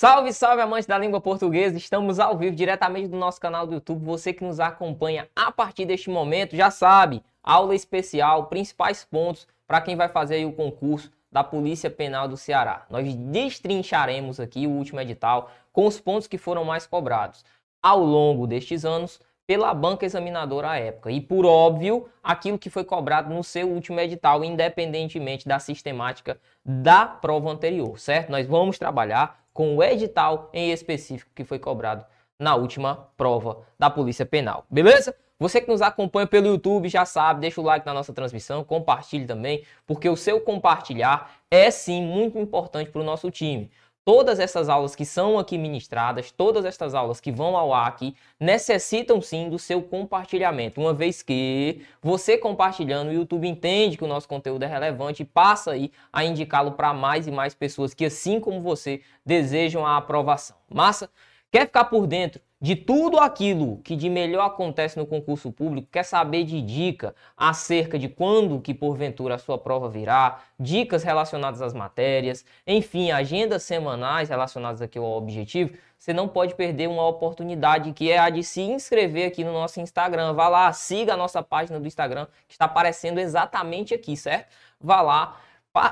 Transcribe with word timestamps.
Salve, 0.00 0.32
salve, 0.32 0.62
amantes 0.62 0.86
da 0.86 0.96
língua 0.96 1.20
portuguesa! 1.20 1.76
Estamos 1.76 2.18
ao 2.18 2.34
vivo 2.34 2.56
diretamente 2.56 3.08
do 3.08 3.18
nosso 3.18 3.38
canal 3.38 3.66
do 3.66 3.74
YouTube. 3.74 4.02
Você 4.02 4.32
que 4.32 4.42
nos 4.42 4.58
acompanha 4.58 5.28
a 5.36 5.52
partir 5.52 5.84
deste 5.84 6.08
momento 6.08 6.56
já 6.56 6.70
sabe, 6.70 7.22
aula 7.42 7.74
especial, 7.74 8.46
principais 8.46 9.04
pontos 9.04 9.46
para 9.68 9.82
quem 9.82 9.96
vai 9.96 10.08
fazer 10.08 10.42
o 10.46 10.54
concurso 10.54 11.10
da 11.30 11.44
Polícia 11.44 11.90
Penal 11.90 12.26
do 12.26 12.38
Ceará. 12.38 12.86
Nós 12.88 13.14
destrincharemos 13.14 14.40
aqui 14.40 14.66
o 14.66 14.70
último 14.70 14.98
edital 15.02 15.50
com 15.70 15.86
os 15.86 16.00
pontos 16.00 16.26
que 16.26 16.38
foram 16.38 16.64
mais 16.64 16.86
cobrados 16.86 17.44
ao 17.82 18.02
longo 18.02 18.46
destes 18.46 18.86
anos 18.86 19.20
pela 19.46 19.74
banca 19.74 20.06
examinadora 20.06 20.70
à 20.70 20.78
época. 20.78 21.10
E 21.10 21.20
por 21.20 21.44
óbvio, 21.44 22.08
aquilo 22.22 22.58
que 22.58 22.70
foi 22.70 22.84
cobrado 22.84 23.34
no 23.34 23.44
seu 23.44 23.68
último 23.68 24.00
edital, 24.00 24.42
independentemente 24.42 25.46
da 25.46 25.58
sistemática 25.58 26.40
da 26.64 27.04
prova 27.04 27.50
anterior, 27.50 27.98
certo? 27.98 28.30
Nós 28.30 28.46
vamos 28.46 28.78
trabalhar 28.78 29.39
com 29.52 29.76
o 29.76 29.82
edital 29.82 30.50
em 30.52 30.70
específico 30.70 31.30
que 31.34 31.44
foi 31.44 31.58
cobrado 31.58 32.04
na 32.38 32.54
última 32.54 33.08
prova 33.16 33.62
da 33.78 33.90
Polícia 33.90 34.24
Penal. 34.24 34.64
Beleza? 34.70 35.14
Você 35.38 35.60
que 35.60 35.70
nos 35.70 35.80
acompanha 35.80 36.26
pelo 36.26 36.48
YouTube 36.48 36.88
já 36.88 37.06
sabe, 37.06 37.40
deixa 37.40 37.60
o 37.60 37.64
like 37.64 37.86
na 37.86 37.94
nossa 37.94 38.12
transmissão, 38.12 38.62
compartilhe 38.62 39.26
também, 39.26 39.64
porque 39.86 40.08
o 40.08 40.16
seu 40.16 40.40
compartilhar 40.40 41.32
é 41.50 41.70
sim 41.70 42.02
muito 42.02 42.38
importante 42.38 42.90
para 42.90 43.00
o 43.00 43.04
nosso 43.04 43.30
time 43.30 43.70
todas 44.10 44.40
essas 44.40 44.68
aulas 44.68 44.96
que 44.96 45.04
são 45.04 45.38
aqui 45.38 45.56
ministradas, 45.56 46.32
todas 46.32 46.64
estas 46.64 46.96
aulas 46.96 47.20
que 47.20 47.30
vão 47.30 47.56
ao 47.56 47.72
ar 47.72 47.86
aqui, 47.86 48.16
necessitam 48.40 49.22
sim 49.22 49.48
do 49.48 49.56
seu 49.56 49.80
compartilhamento, 49.80 50.80
uma 50.80 50.92
vez 50.92 51.22
que 51.22 51.82
você 52.02 52.36
compartilhando, 52.36 53.10
o 53.10 53.12
YouTube 53.12 53.46
entende 53.46 53.96
que 53.96 54.02
o 54.02 54.08
nosso 54.08 54.26
conteúdo 54.26 54.64
é 54.64 54.66
relevante 54.66 55.22
e 55.22 55.24
passa 55.24 55.70
aí 55.70 55.92
a 56.12 56.24
indicá-lo 56.24 56.72
para 56.72 56.92
mais 56.92 57.28
e 57.28 57.30
mais 57.30 57.54
pessoas 57.54 57.94
que, 57.94 58.04
assim 58.04 58.40
como 58.40 58.60
você, 58.60 59.00
desejam 59.24 59.86
a 59.86 59.96
aprovação. 59.96 60.56
Massa? 60.68 61.08
Quer 61.50 61.66
ficar 61.66 61.86
por 61.86 62.06
dentro 62.06 62.40
de 62.60 62.76
tudo 62.76 63.18
aquilo 63.18 63.78
que 63.78 63.96
de 63.96 64.08
melhor 64.08 64.46
acontece 64.46 64.98
no 64.98 65.06
concurso 65.06 65.50
público, 65.50 65.88
quer 65.90 66.04
saber 66.04 66.44
de 66.44 66.60
dica 66.60 67.14
acerca 67.36 67.98
de 67.98 68.08
quando 68.08 68.60
que 68.60 68.74
porventura 68.74 69.34
a 69.34 69.38
sua 69.38 69.56
prova 69.56 69.88
virá, 69.88 70.42
dicas 70.58 71.02
relacionadas 71.02 71.62
às 71.62 71.72
matérias, 71.72 72.44
enfim, 72.66 73.10
agendas 73.10 73.62
semanais 73.62 74.28
relacionadas 74.28 74.82
aqui 74.82 74.98
ao 74.98 75.04
objetivo, 75.04 75.72
você 75.98 76.12
não 76.12 76.28
pode 76.28 76.54
perder 76.54 76.88
uma 76.88 77.06
oportunidade 77.06 77.92
que 77.92 78.10
é 78.10 78.18
a 78.18 78.30
de 78.30 78.44
se 78.44 78.60
inscrever 78.60 79.26
aqui 79.26 79.42
no 79.42 79.52
nosso 79.52 79.80
Instagram. 79.80 80.32
Vá 80.34 80.48
lá, 80.48 80.72
siga 80.72 81.14
a 81.14 81.16
nossa 81.16 81.42
página 81.42 81.80
do 81.80 81.86
Instagram 81.86 82.26
que 82.46 82.54
está 82.54 82.66
aparecendo 82.66 83.18
exatamente 83.18 83.92
aqui, 83.92 84.16
certo? 84.16 84.48
Vá 84.80 85.02
lá, 85.02 85.40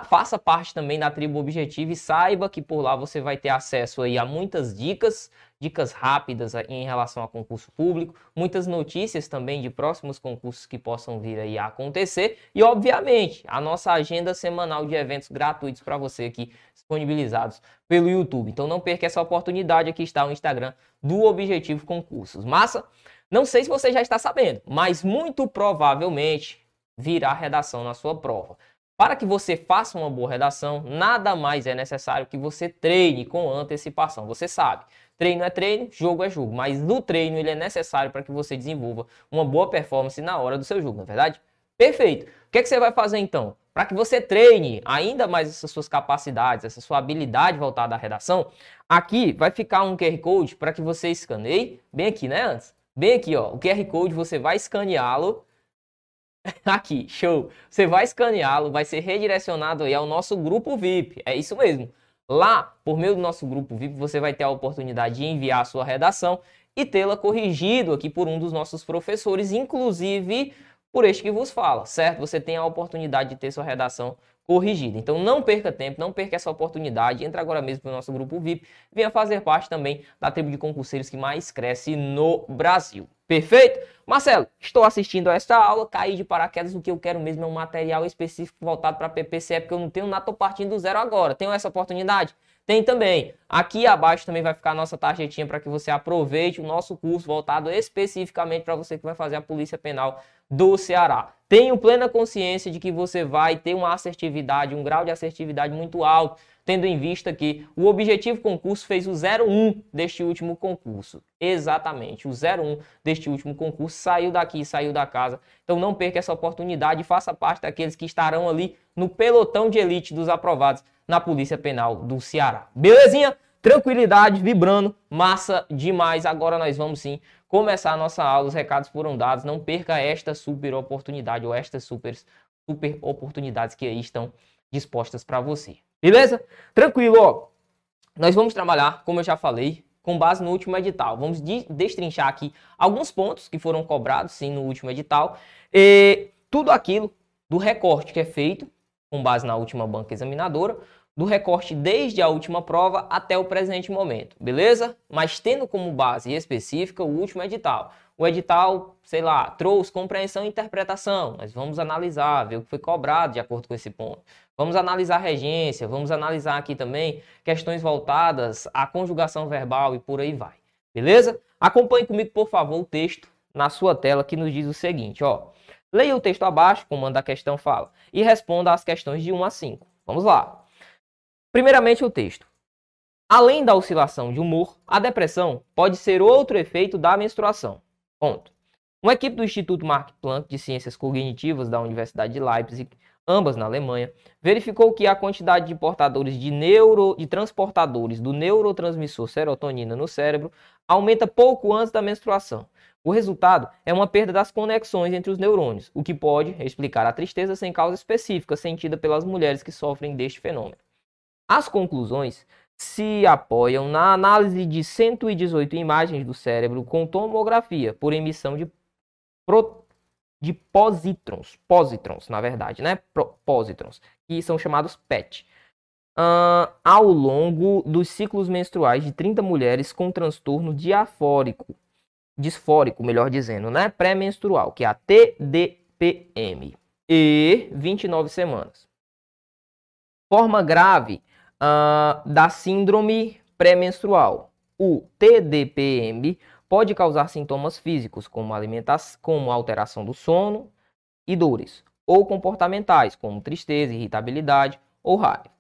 faça 0.08 0.38
parte 0.38 0.74
também 0.74 0.98
da 0.98 1.10
tribo 1.10 1.38
Objetivo 1.38 1.92
e 1.92 1.96
saiba 1.96 2.48
que 2.48 2.60
por 2.60 2.80
lá 2.80 2.96
você 2.96 3.20
vai 3.20 3.36
ter 3.36 3.50
acesso 3.50 4.02
aí 4.02 4.18
a 4.18 4.24
muitas 4.24 4.76
dicas, 4.76 5.30
dicas 5.60 5.92
rápidas 5.92 6.54
em 6.68 6.84
relação 6.84 7.22
a 7.22 7.28
concurso 7.28 7.70
público, 7.72 8.14
muitas 8.34 8.66
notícias 8.66 9.26
também 9.26 9.60
de 9.60 9.70
próximos 9.70 10.18
concursos 10.18 10.66
que 10.66 10.78
possam 10.78 11.18
vir 11.20 11.38
aí 11.38 11.58
a 11.58 11.66
acontecer 11.66 12.38
e 12.54 12.62
obviamente 12.62 13.42
a 13.46 13.60
nossa 13.60 13.92
agenda 13.92 14.34
semanal 14.34 14.86
de 14.86 14.94
eventos 14.94 15.28
gratuitos 15.28 15.82
para 15.82 15.96
você 15.96 16.24
aqui 16.24 16.52
disponibilizados 16.72 17.60
pelo 17.88 18.08
YouTube. 18.08 18.50
Então 18.50 18.66
não 18.66 18.80
perca 18.80 19.06
essa 19.06 19.20
oportunidade, 19.20 19.90
aqui 19.90 20.02
está 20.02 20.24
o 20.24 20.30
Instagram 20.30 20.72
do 21.02 21.22
Objetivo 21.24 21.84
Concursos. 21.84 22.44
Massa? 22.44 22.84
Não 23.30 23.44
sei 23.44 23.64
se 23.64 23.68
você 23.68 23.92
já 23.92 24.00
está 24.00 24.18
sabendo, 24.18 24.62
mas 24.66 25.04
muito 25.04 25.46
provavelmente 25.46 26.66
virá 26.96 27.32
redação 27.32 27.84
na 27.84 27.94
sua 27.94 28.18
prova. 28.18 28.56
Para 28.98 29.14
que 29.14 29.24
você 29.24 29.56
faça 29.56 29.96
uma 29.96 30.10
boa 30.10 30.28
redação, 30.28 30.82
nada 30.84 31.36
mais 31.36 31.68
é 31.68 31.74
necessário 31.74 32.26
que 32.26 32.36
você 32.36 32.68
treine 32.68 33.24
com 33.24 33.48
antecipação. 33.48 34.26
Você 34.26 34.48
sabe, 34.48 34.84
treino 35.16 35.44
é 35.44 35.50
treino, 35.50 35.86
jogo 35.92 36.24
é 36.24 36.28
jogo, 36.28 36.52
mas 36.52 36.82
no 36.82 37.00
treino 37.00 37.38
ele 37.38 37.50
é 37.50 37.54
necessário 37.54 38.10
para 38.10 38.24
que 38.24 38.32
você 38.32 38.56
desenvolva 38.56 39.06
uma 39.30 39.44
boa 39.44 39.70
performance 39.70 40.20
na 40.20 40.36
hora 40.38 40.58
do 40.58 40.64
seu 40.64 40.82
jogo, 40.82 40.96
não 40.96 41.04
é 41.04 41.06
verdade? 41.06 41.40
Perfeito. 41.76 42.24
O 42.26 42.50
que, 42.50 42.58
é 42.58 42.62
que 42.62 42.68
você 42.68 42.80
vai 42.80 42.90
fazer 42.90 43.18
então? 43.18 43.56
Para 43.72 43.86
que 43.86 43.94
você 43.94 44.20
treine 44.20 44.82
ainda 44.84 45.28
mais 45.28 45.48
essas 45.48 45.70
suas 45.70 45.88
capacidades, 45.88 46.64
essa 46.64 46.80
sua 46.80 46.98
habilidade 46.98 47.56
voltada 47.56 47.94
à 47.94 47.98
redação, 47.98 48.48
aqui 48.88 49.32
vai 49.32 49.52
ficar 49.52 49.84
um 49.84 49.96
QR 49.96 50.18
Code 50.18 50.56
para 50.56 50.72
que 50.72 50.82
você 50.82 51.08
escaneie, 51.08 51.80
bem 51.92 52.08
aqui, 52.08 52.26
né, 52.26 52.42
antes? 52.42 52.74
Bem 52.96 53.14
aqui, 53.14 53.36
ó, 53.36 53.52
o 53.52 53.60
QR 53.60 53.84
Code 53.84 54.12
você 54.12 54.40
vai 54.40 54.56
escaneá-lo 54.56 55.44
Aqui, 56.64 57.06
show. 57.08 57.50
Você 57.68 57.86
vai 57.86 58.04
escaneá-lo, 58.04 58.70
vai 58.70 58.84
ser 58.84 59.00
redirecionado 59.00 59.84
aí 59.84 59.94
ao 59.94 60.06
nosso 60.06 60.36
grupo 60.36 60.76
VIP. 60.76 61.22
É 61.24 61.34
isso 61.34 61.56
mesmo. 61.56 61.90
Lá, 62.28 62.74
por 62.84 62.98
meio 62.98 63.14
do 63.14 63.20
nosso 63.20 63.46
grupo 63.46 63.76
VIP, 63.76 63.94
você 63.94 64.20
vai 64.20 64.34
ter 64.34 64.44
a 64.44 64.50
oportunidade 64.50 65.16
de 65.16 65.24
enviar 65.24 65.62
a 65.62 65.64
sua 65.64 65.84
redação 65.84 66.40
e 66.76 66.84
tê-la 66.84 67.16
corrigido 67.16 67.92
aqui 67.92 68.10
por 68.10 68.28
um 68.28 68.38
dos 68.38 68.52
nossos 68.52 68.84
professores, 68.84 69.50
inclusive 69.50 70.52
por 70.92 71.04
este 71.04 71.22
que 71.22 71.30
vos 71.30 71.50
fala, 71.50 71.86
certo? 71.86 72.20
Você 72.20 72.40
tem 72.40 72.56
a 72.56 72.64
oportunidade 72.64 73.30
de 73.30 73.36
ter 73.36 73.50
sua 73.50 73.64
redação 73.64 74.16
corrigida. 74.48 74.98
Então 74.98 75.18
não 75.18 75.42
perca 75.42 75.70
tempo, 75.70 76.00
não 76.00 76.10
perca 76.10 76.34
essa 76.34 76.50
oportunidade. 76.50 77.22
Entra 77.22 77.38
agora 77.42 77.60
mesmo 77.60 77.82
no 77.84 77.92
nosso 77.92 78.10
grupo 78.10 78.40
VIP. 78.40 78.66
Venha 78.90 79.10
fazer 79.10 79.42
parte 79.42 79.68
também 79.68 80.02
da 80.18 80.30
tribo 80.30 80.50
de 80.50 80.56
concurseiros 80.56 81.10
que 81.10 81.18
mais 81.18 81.50
cresce 81.50 81.94
no 81.94 82.46
Brasil. 82.48 83.06
Perfeito? 83.26 83.78
Marcelo, 84.06 84.46
estou 84.58 84.84
assistindo 84.84 85.28
a 85.28 85.34
esta 85.34 85.54
aula, 85.54 85.86
caí 85.86 86.16
de 86.16 86.24
paraquedas, 86.24 86.74
o 86.74 86.80
que 86.80 86.90
eu 86.90 86.98
quero 86.98 87.20
mesmo 87.20 87.44
é 87.44 87.46
um 87.46 87.52
material 87.52 88.06
específico 88.06 88.56
voltado 88.58 88.96
para 88.96 89.10
PPCE, 89.10 89.60
porque 89.60 89.74
eu 89.74 89.78
não 89.78 89.90
tenho 89.90 90.06
nada, 90.06 90.22
estou 90.22 90.34
partindo 90.34 90.70
do 90.70 90.78
zero 90.78 90.98
agora. 90.98 91.34
Tenho 91.34 91.52
essa 91.52 91.68
oportunidade? 91.68 92.34
Tem 92.68 92.82
também. 92.82 93.32
Aqui 93.48 93.86
abaixo 93.86 94.26
também 94.26 94.42
vai 94.42 94.52
ficar 94.52 94.72
a 94.72 94.74
nossa 94.74 94.98
tarjetinha 94.98 95.46
para 95.46 95.58
que 95.58 95.70
você 95.70 95.90
aproveite 95.90 96.60
o 96.60 96.66
nosso 96.66 96.98
curso 96.98 97.26
voltado 97.26 97.70
especificamente 97.70 98.62
para 98.62 98.76
você 98.76 98.98
que 98.98 99.04
vai 99.04 99.14
fazer 99.14 99.36
a 99.36 99.40
Polícia 99.40 99.78
Penal 99.78 100.22
do 100.50 100.76
Ceará. 100.76 101.32
Tenho 101.48 101.78
plena 101.78 102.10
consciência 102.10 102.70
de 102.70 102.78
que 102.78 102.92
você 102.92 103.24
vai 103.24 103.56
ter 103.56 103.72
uma 103.72 103.94
assertividade, 103.94 104.74
um 104.74 104.82
grau 104.82 105.02
de 105.02 105.10
assertividade 105.10 105.72
muito 105.72 106.04
alto, 106.04 106.38
tendo 106.68 106.84
em 106.84 106.98
vista 106.98 107.32
que 107.32 107.66
o 107.74 107.86
objetivo 107.86 108.42
concurso 108.42 108.84
fez 108.84 109.06
o 109.06 109.12
01 109.12 109.82
deste 109.90 110.22
último 110.22 110.54
concurso. 110.54 111.22
Exatamente, 111.40 112.28
o 112.28 112.30
01 112.30 112.78
deste 113.02 113.30
último 113.30 113.54
concurso 113.54 113.96
saiu 113.96 114.30
daqui, 114.30 114.62
saiu 114.66 114.92
da 114.92 115.06
casa. 115.06 115.40
Então 115.64 115.80
não 115.80 115.94
perca 115.94 116.18
essa 116.18 116.30
oportunidade 116.30 117.02
faça 117.04 117.32
parte 117.32 117.62
daqueles 117.62 117.96
que 117.96 118.04
estarão 118.04 118.46
ali 118.50 118.76
no 118.94 119.08
pelotão 119.08 119.70
de 119.70 119.78
elite 119.78 120.12
dos 120.12 120.28
aprovados 120.28 120.84
na 121.06 121.18
Polícia 121.18 121.56
Penal 121.56 121.96
do 121.96 122.20
Ceará. 122.20 122.68
Belezinha? 122.74 123.34
Tranquilidade, 123.62 124.42
vibrando, 124.42 124.94
massa 125.08 125.64
demais. 125.70 126.26
Agora 126.26 126.58
nós 126.58 126.76
vamos 126.76 127.00
sim 127.00 127.18
começar 127.48 127.92
a 127.92 127.96
nossa 127.96 128.22
aula. 128.22 128.46
Os 128.46 128.52
recados 128.52 128.90
foram 128.90 129.16
dados. 129.16 129.42
Não 129.42 129.58
perca 129.58 129.98
esta 129.98 130.34
super 130.34 130.74
oportunidade 130.74 131.46
ou 131.46 131.54
estas 131.54 131.84
super, 131.84 132.14
super 132.68 132.98
oportunidades 133.00 133.74
que 133.74 133.86
aí 133.86 133.98
estão 133.98 134.30
dispostas 134.70 135.24
para 135.24 135.40
você. 135.40 135.78
Beleza? 136.00 136.42
Tranquilo, 136.74 137.16
ó. 137.18 137.48
Nós 138.16 138.34
vamos 138.34 138.54
trabalhar, 138.54 139.02
como 139.04 139.20
eu 139.20 139.24
já 139.24 139.36
falei, 139.36 139.84
com 140.02 140.18
base 140.18 140.42
no 140.42 140.50
último 140.50 140.76
edital. 140.76 141.16
Vamos 141.16 141.40
destrinchar 141.40 142.28
aqui 142.28 142.52
alguns 142.76 143.10
pontos 143.10 143.48
que 143.48 143.58
foram 143.58 143.84
cobrados, 143.84 144.32
sim, 144.32 144.52
no 144.52 144.62
último 144.62 144.90
edital. 144.90 145.38
E 145.72 146.30
tudo 146.50 146.70
aquilo 146.70 147.12
do 147.48 147.58
recorte 147.58 148.12
que 148.12 148.20
é 148.20 148.24
feito 148.24 148.66
com 149.10 149.22
base 149.22 149.46
na 149.46 149.56
última 149.56 149.86
banca 149.86 150.14
examinadora, 150.14 150.78
do 151.16 151.24
recorte 151.24 151.74
desde 151.74 152.22
a 152.22 152.28
última 152.28 152.62
prova 152.62 153.06
até 153.10 153.36
o 153.36 153.44
presente 153.44 153.90
momento, 153.90 154.36
beleza? 154.38 154.96
Mas 155.08 155.40
tendo 155.40 155.66
como 155.66 155.90
base 155.92 156.32
específica 156.32 157.02
o 157.02 157.08
último 157.08 157.42
edital. 157.42 157.92
O 158.16 158.26
edital, 158.26 158.96
sei 159.02 159.22
lá, 159.22 159.50
trouxe 159.50 159.90
compreensão 159.90 160.44
e 160.44 160.48
interpretação. 160.48 161.36
Nós 161.36 161.52
vamos 161.52 161.78
analisar, 161.78 162.44
ver 162.44 162.56
o 162.56 162.62
que 162.62 162.68
foi 162.68 162.78
cobrado 162.78 163.32
de 163.32 163.40
acordo 163.40 163.68
com 163.68 163.74
esse 163.74 163.90
ponto. 163.90 164.22
Vamos 164.58 164.74
analisar 164.74 165.14
a 165.14 165.20
regência, 165.20 165.86
vamos 165.86 166.10
analisar 166.10 166.58
aqui 166.58 166.74
também 166.74 167.22
questões 167.44 167.80
voltadas 167.80 168.66
à 168.74 168.88
conjugação 168.88 169.48
verbal 169.48 169.94
e 169.94 170.00
por 170.00 170.20
aí 170.20 170.34
vai. 170.34 170.56
Beleza? 170.92 171.40
Acompanhe 171.60 172.04
comigo, 172.04 172.30
por 172.30 172.48
favor, 172.48 172.80
o 172.80 172.84
texto 172.84 173.28
na 173.54 173.70
sua 173.70 173.94
tela 173.94 174.24
que 174.24 174.36
nos 174.36 174.52
diz 174.52 174.66
o 174.66 174.74
seguinte, 174.74 175.22
ó. 175.22 175.50
Leia 175.92 176.16
o 176.16 176.20
texto 176.20 176.42
abaixo, 176.42 176.86
como 176.88 177.06
a 177.06 177.22
questão 177.22 177.56
fala, 177.56 177.92
e 178.12 178.20
responda 178.20 178.72
às 178.72 178.82
questões 178.82 179.22
de 179.22 179.32
1 179.32 179.44
a 179.44 179.50
5. 179.50 179.86
Vamos 180.04 180.24
lá. 180.24 180.64
Primeiramente, 181.52 182.04
o 182.04 182.10
texto. 182.10 182.44
Além 183.28 183.64
da 183.64 183.76
oscilação 183.76 184.32
de 184.32 184.40
humor, 184.40 184.76
a 184.86 184.98
depressão 184.98 185.62
pode 185.72 185.96
ser 185.96 186.20
outro 186.20 186.58
efeito 186.58 186.98
da 186.98 187.16
menstruação. 187.16 187.80
Ponto. 188.18 188.52
Uma 189.00 189.12
equipe 189.12 189.36
do 189.36 189.44
Instituto 189.44 189.86
Mark 189.86 190.10
Planck 190.20 190.48
de 190.48 190.58
Ciências 190.58 190.96
Cognitivas 190.96 191.68
da 191.68 191.80
Universidade 191.80 192.32
de 192.32 192.40
Leipzig, 192.40 192.90
ambas 193.28 193.54
na 193.54 193.66
Alemanha, 193.66 194.10
verificou 194.40 194.92
que 194.94 195.06
a 195.06 195.14
quantidade 195.14 195.66
de 195.66 195.74
portadores 195.74 196.40
de, 196.40 196.50
neuro, 196.50 197.14
de 197.18 197.26
transportadores 197.26 198.18
do 198.18 198.32
neurotransmissor 198.32 199.28
serotonina 199.28 199.94
no 199.94 200.08
cérebro 200.08 200.50
aumenta 200.88 201.26
pouco 201.26 201.74
antes 201.74 201.92
da 201.92 202.00
menstruação. 202.00 202.66
O 203.04 203.12
resultado 203.12 203.68
é 203.84 203.92
uma 203.92 204.06
perda 204.06 204.32
das 204.32 204.50
conexões 204.50 205.12
entre 205.12 205.30
os 205.30 205.38
neurônios, 205.38 205.90
o 205.94 206.02
que 206.02 206.14
pode 206.14 206.56
explicar 206.64 207.06
a 207.06 207.12
tristeza 207.12 207.54
sem 207.54 207.72
causa 207.72 207.94
específica 207.94 208.56
sentida 208.56 208.96
pelas 208.96 209.24
mulheres 209.24 209.62
que 209.62 209.70
sofrem 209.70 210.16
deste 210.16 210.40
fenômeno. 210.40 210.78
As 211.48 211.68
conclusões 211.68 212.46
se 212.76 213.26
apoiam 213.26 213.88
na 213.88 214.12
análise 214.12 214.64
de 214.64 214.84
118 214.84 215.76
imagens 215.76 216.24
do 216.24 216.32
cérebro 216.32 216.84
com 216.84 217.06
tomografia 217.06 217.92
por 217.92 218.12
emissão 218.12 218.56
de, 218.56 218.70
pro, 219.46 219.84
de 220.40 220.52
positrons, 220.52 221.58
positrons, 221.66 222.28
na 222.28 222.40
verdade, 222.40 222.82
né? 222.82 222.98
Positrons, 223.44 224.00
que 224.26 224.40
são 224.42 224.58
chamados 224.58 224.96
PET. 225.08 225.46
Uh, 226.16 226.72
ao 226.84 227.04
longo 227.04 227.82
dos 227.86 228.08
ciclos 228.08 228.48
menstruais 228.48 229.04
de 229.04 229.12
30 229.12 229.40
mulheres 229.40 229.92
com 229.92 230.10
transtorno 230.10 230.74
diafórico, 230.74 231.76
disfórico, 232.36 233.04
melhor 233.04 233.30
dizendo, 233.30 233.70
né? 233.70 233.88
Pré-menstrual, 233.88 234.72
que 234.72 234.84
é 234.84 234.86
a 234.86 234.94
TDPM, 234.94 236.76
e 237.08 237.68
29 237.72 238.28
semanas. 238.28 238.86
Forma 240.28 240.62
grave 240.62 241.22
uh, 241.56 242.28
da 242.28 242.48
síndrome 242.50 243.40
pré-menstrual. 243.56 244.52
O 244.78 245.04
TDPM 245.18 246.38
pode 246.68 246.94
causar 246.94 247.28
sintomas 247.28 247.78
físicos, 247.78 248.28
como, 248.28 248.52
como 249.22 249.50
alteração 249.50 250.04
do 250.04 250.12
sono 250.12 250.70
e 251.26 251.34
dores, 251.34 251.84
ou 252.06 252.26
comportamentais, 252.26 253.16
como 253.16 253.40
tristeza, 253.40 253.94
irritabilidade 253.94 254.78
ou 255.02 255.16
raiva. 255.16 255.50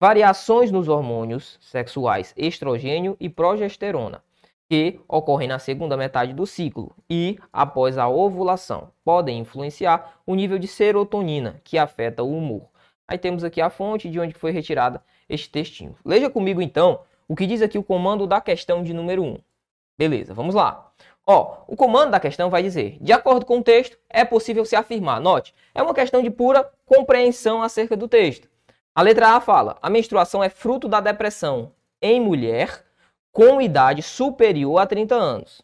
Variações 0.00 0.70
nos 0.70 0.88
hormônios 0.88 1.58
sexuais 1.60 2.34
estrogênio 2.36 3.16
e 3.18 3.28
progesterona, 3.28 4.22
que 4.68 5.00
ocorrem 5.08 5.48
na 5.48 5.58
segunda 5.58 5.96
metade 5.96 6.32
do 6.32 6.46
ciclo 6.46 6.94
e 7.08 7.38
após 7.52 7.96
a 7.96 8.08
ovulação, 8.08 8.90
podem 9.04 9.38
influenciar 9.38 10.20
o 10.26 10.34
nível 10.34 10.58
de 10.58 10.66
serotonina, 10.66 11.60
que 11.64 11.78
afeta 11.78 12.22
o 12.22 12.36
humor. 12.36 12.68
Aí 13.06 13.18
temos 13.18 13.44
aqui 13.44 13.60
a 13.60 13.70
fonte 13.70 14.08
de 14.10 14.18
onde 14.18 14.34
foi 14.34 14.50
retirada 14.50 15.02
este 15.28 15.50
textinho. 15.50 15.96
Leia 16.04 16.30
comigo 16.30 16.60
então 16.60 17.00
o 17.28 17.36
que 17.36 17.46
diz 17.46 17.62
aqui 17.62 17.78
o 17.78 17.82
comando 17.82 18.26
da 18.26 18.40
questão 18.40 18.82
de 18.82 18.92
número 18.92 19.22
1. 19.22 19.38
Beleza, 19.96 20.34
vamos 20.34 20.54
lá. 20.54 20.90
Ó, 21.26 21.58
o 21.66 21.76
comando 21.76 22.10
da 22.10 22.20
questão 22.20 22.50
vai 22.50 22.62
dizer: 22.62 22.98
de 23.00 23.12
acordo 23.12 23.46
com 23.46 23.58
o 23.58 23.62
texto, 23.62 23.98
é 24.10 24.24
possível 24.24 24.64
se 24.64 24.76
afirmar. 24.76 25.20
Note, 25.20 25.54
é 25.74 25.82
uma 25.82 25.94
questão 25.94 26.22
de 26.22 26.30
pura 26.30 26.68
compreensão 26.84 27.62
acerca 27.62 27.96
do 27.96 28.08
texto. 28.08 28.48
A 28.94 29.02
letra 29.02 29.30
A 29.30 29.40
fala: 29.40 29.78
a 29.80 29.88
menstruação 29.88 30.42
é 30.42 30.48
fruto 30.48 30.88
da 30.88 31.00
depressão 31.00 31.72
em 32.00 32.20
mulher 32.20 32.84
com 33.32 33.60
idade 33.60 34.02
superior 34.02 34.78
a 34.78 34.86
30 34.86 35.14
anos. 35.14 35.62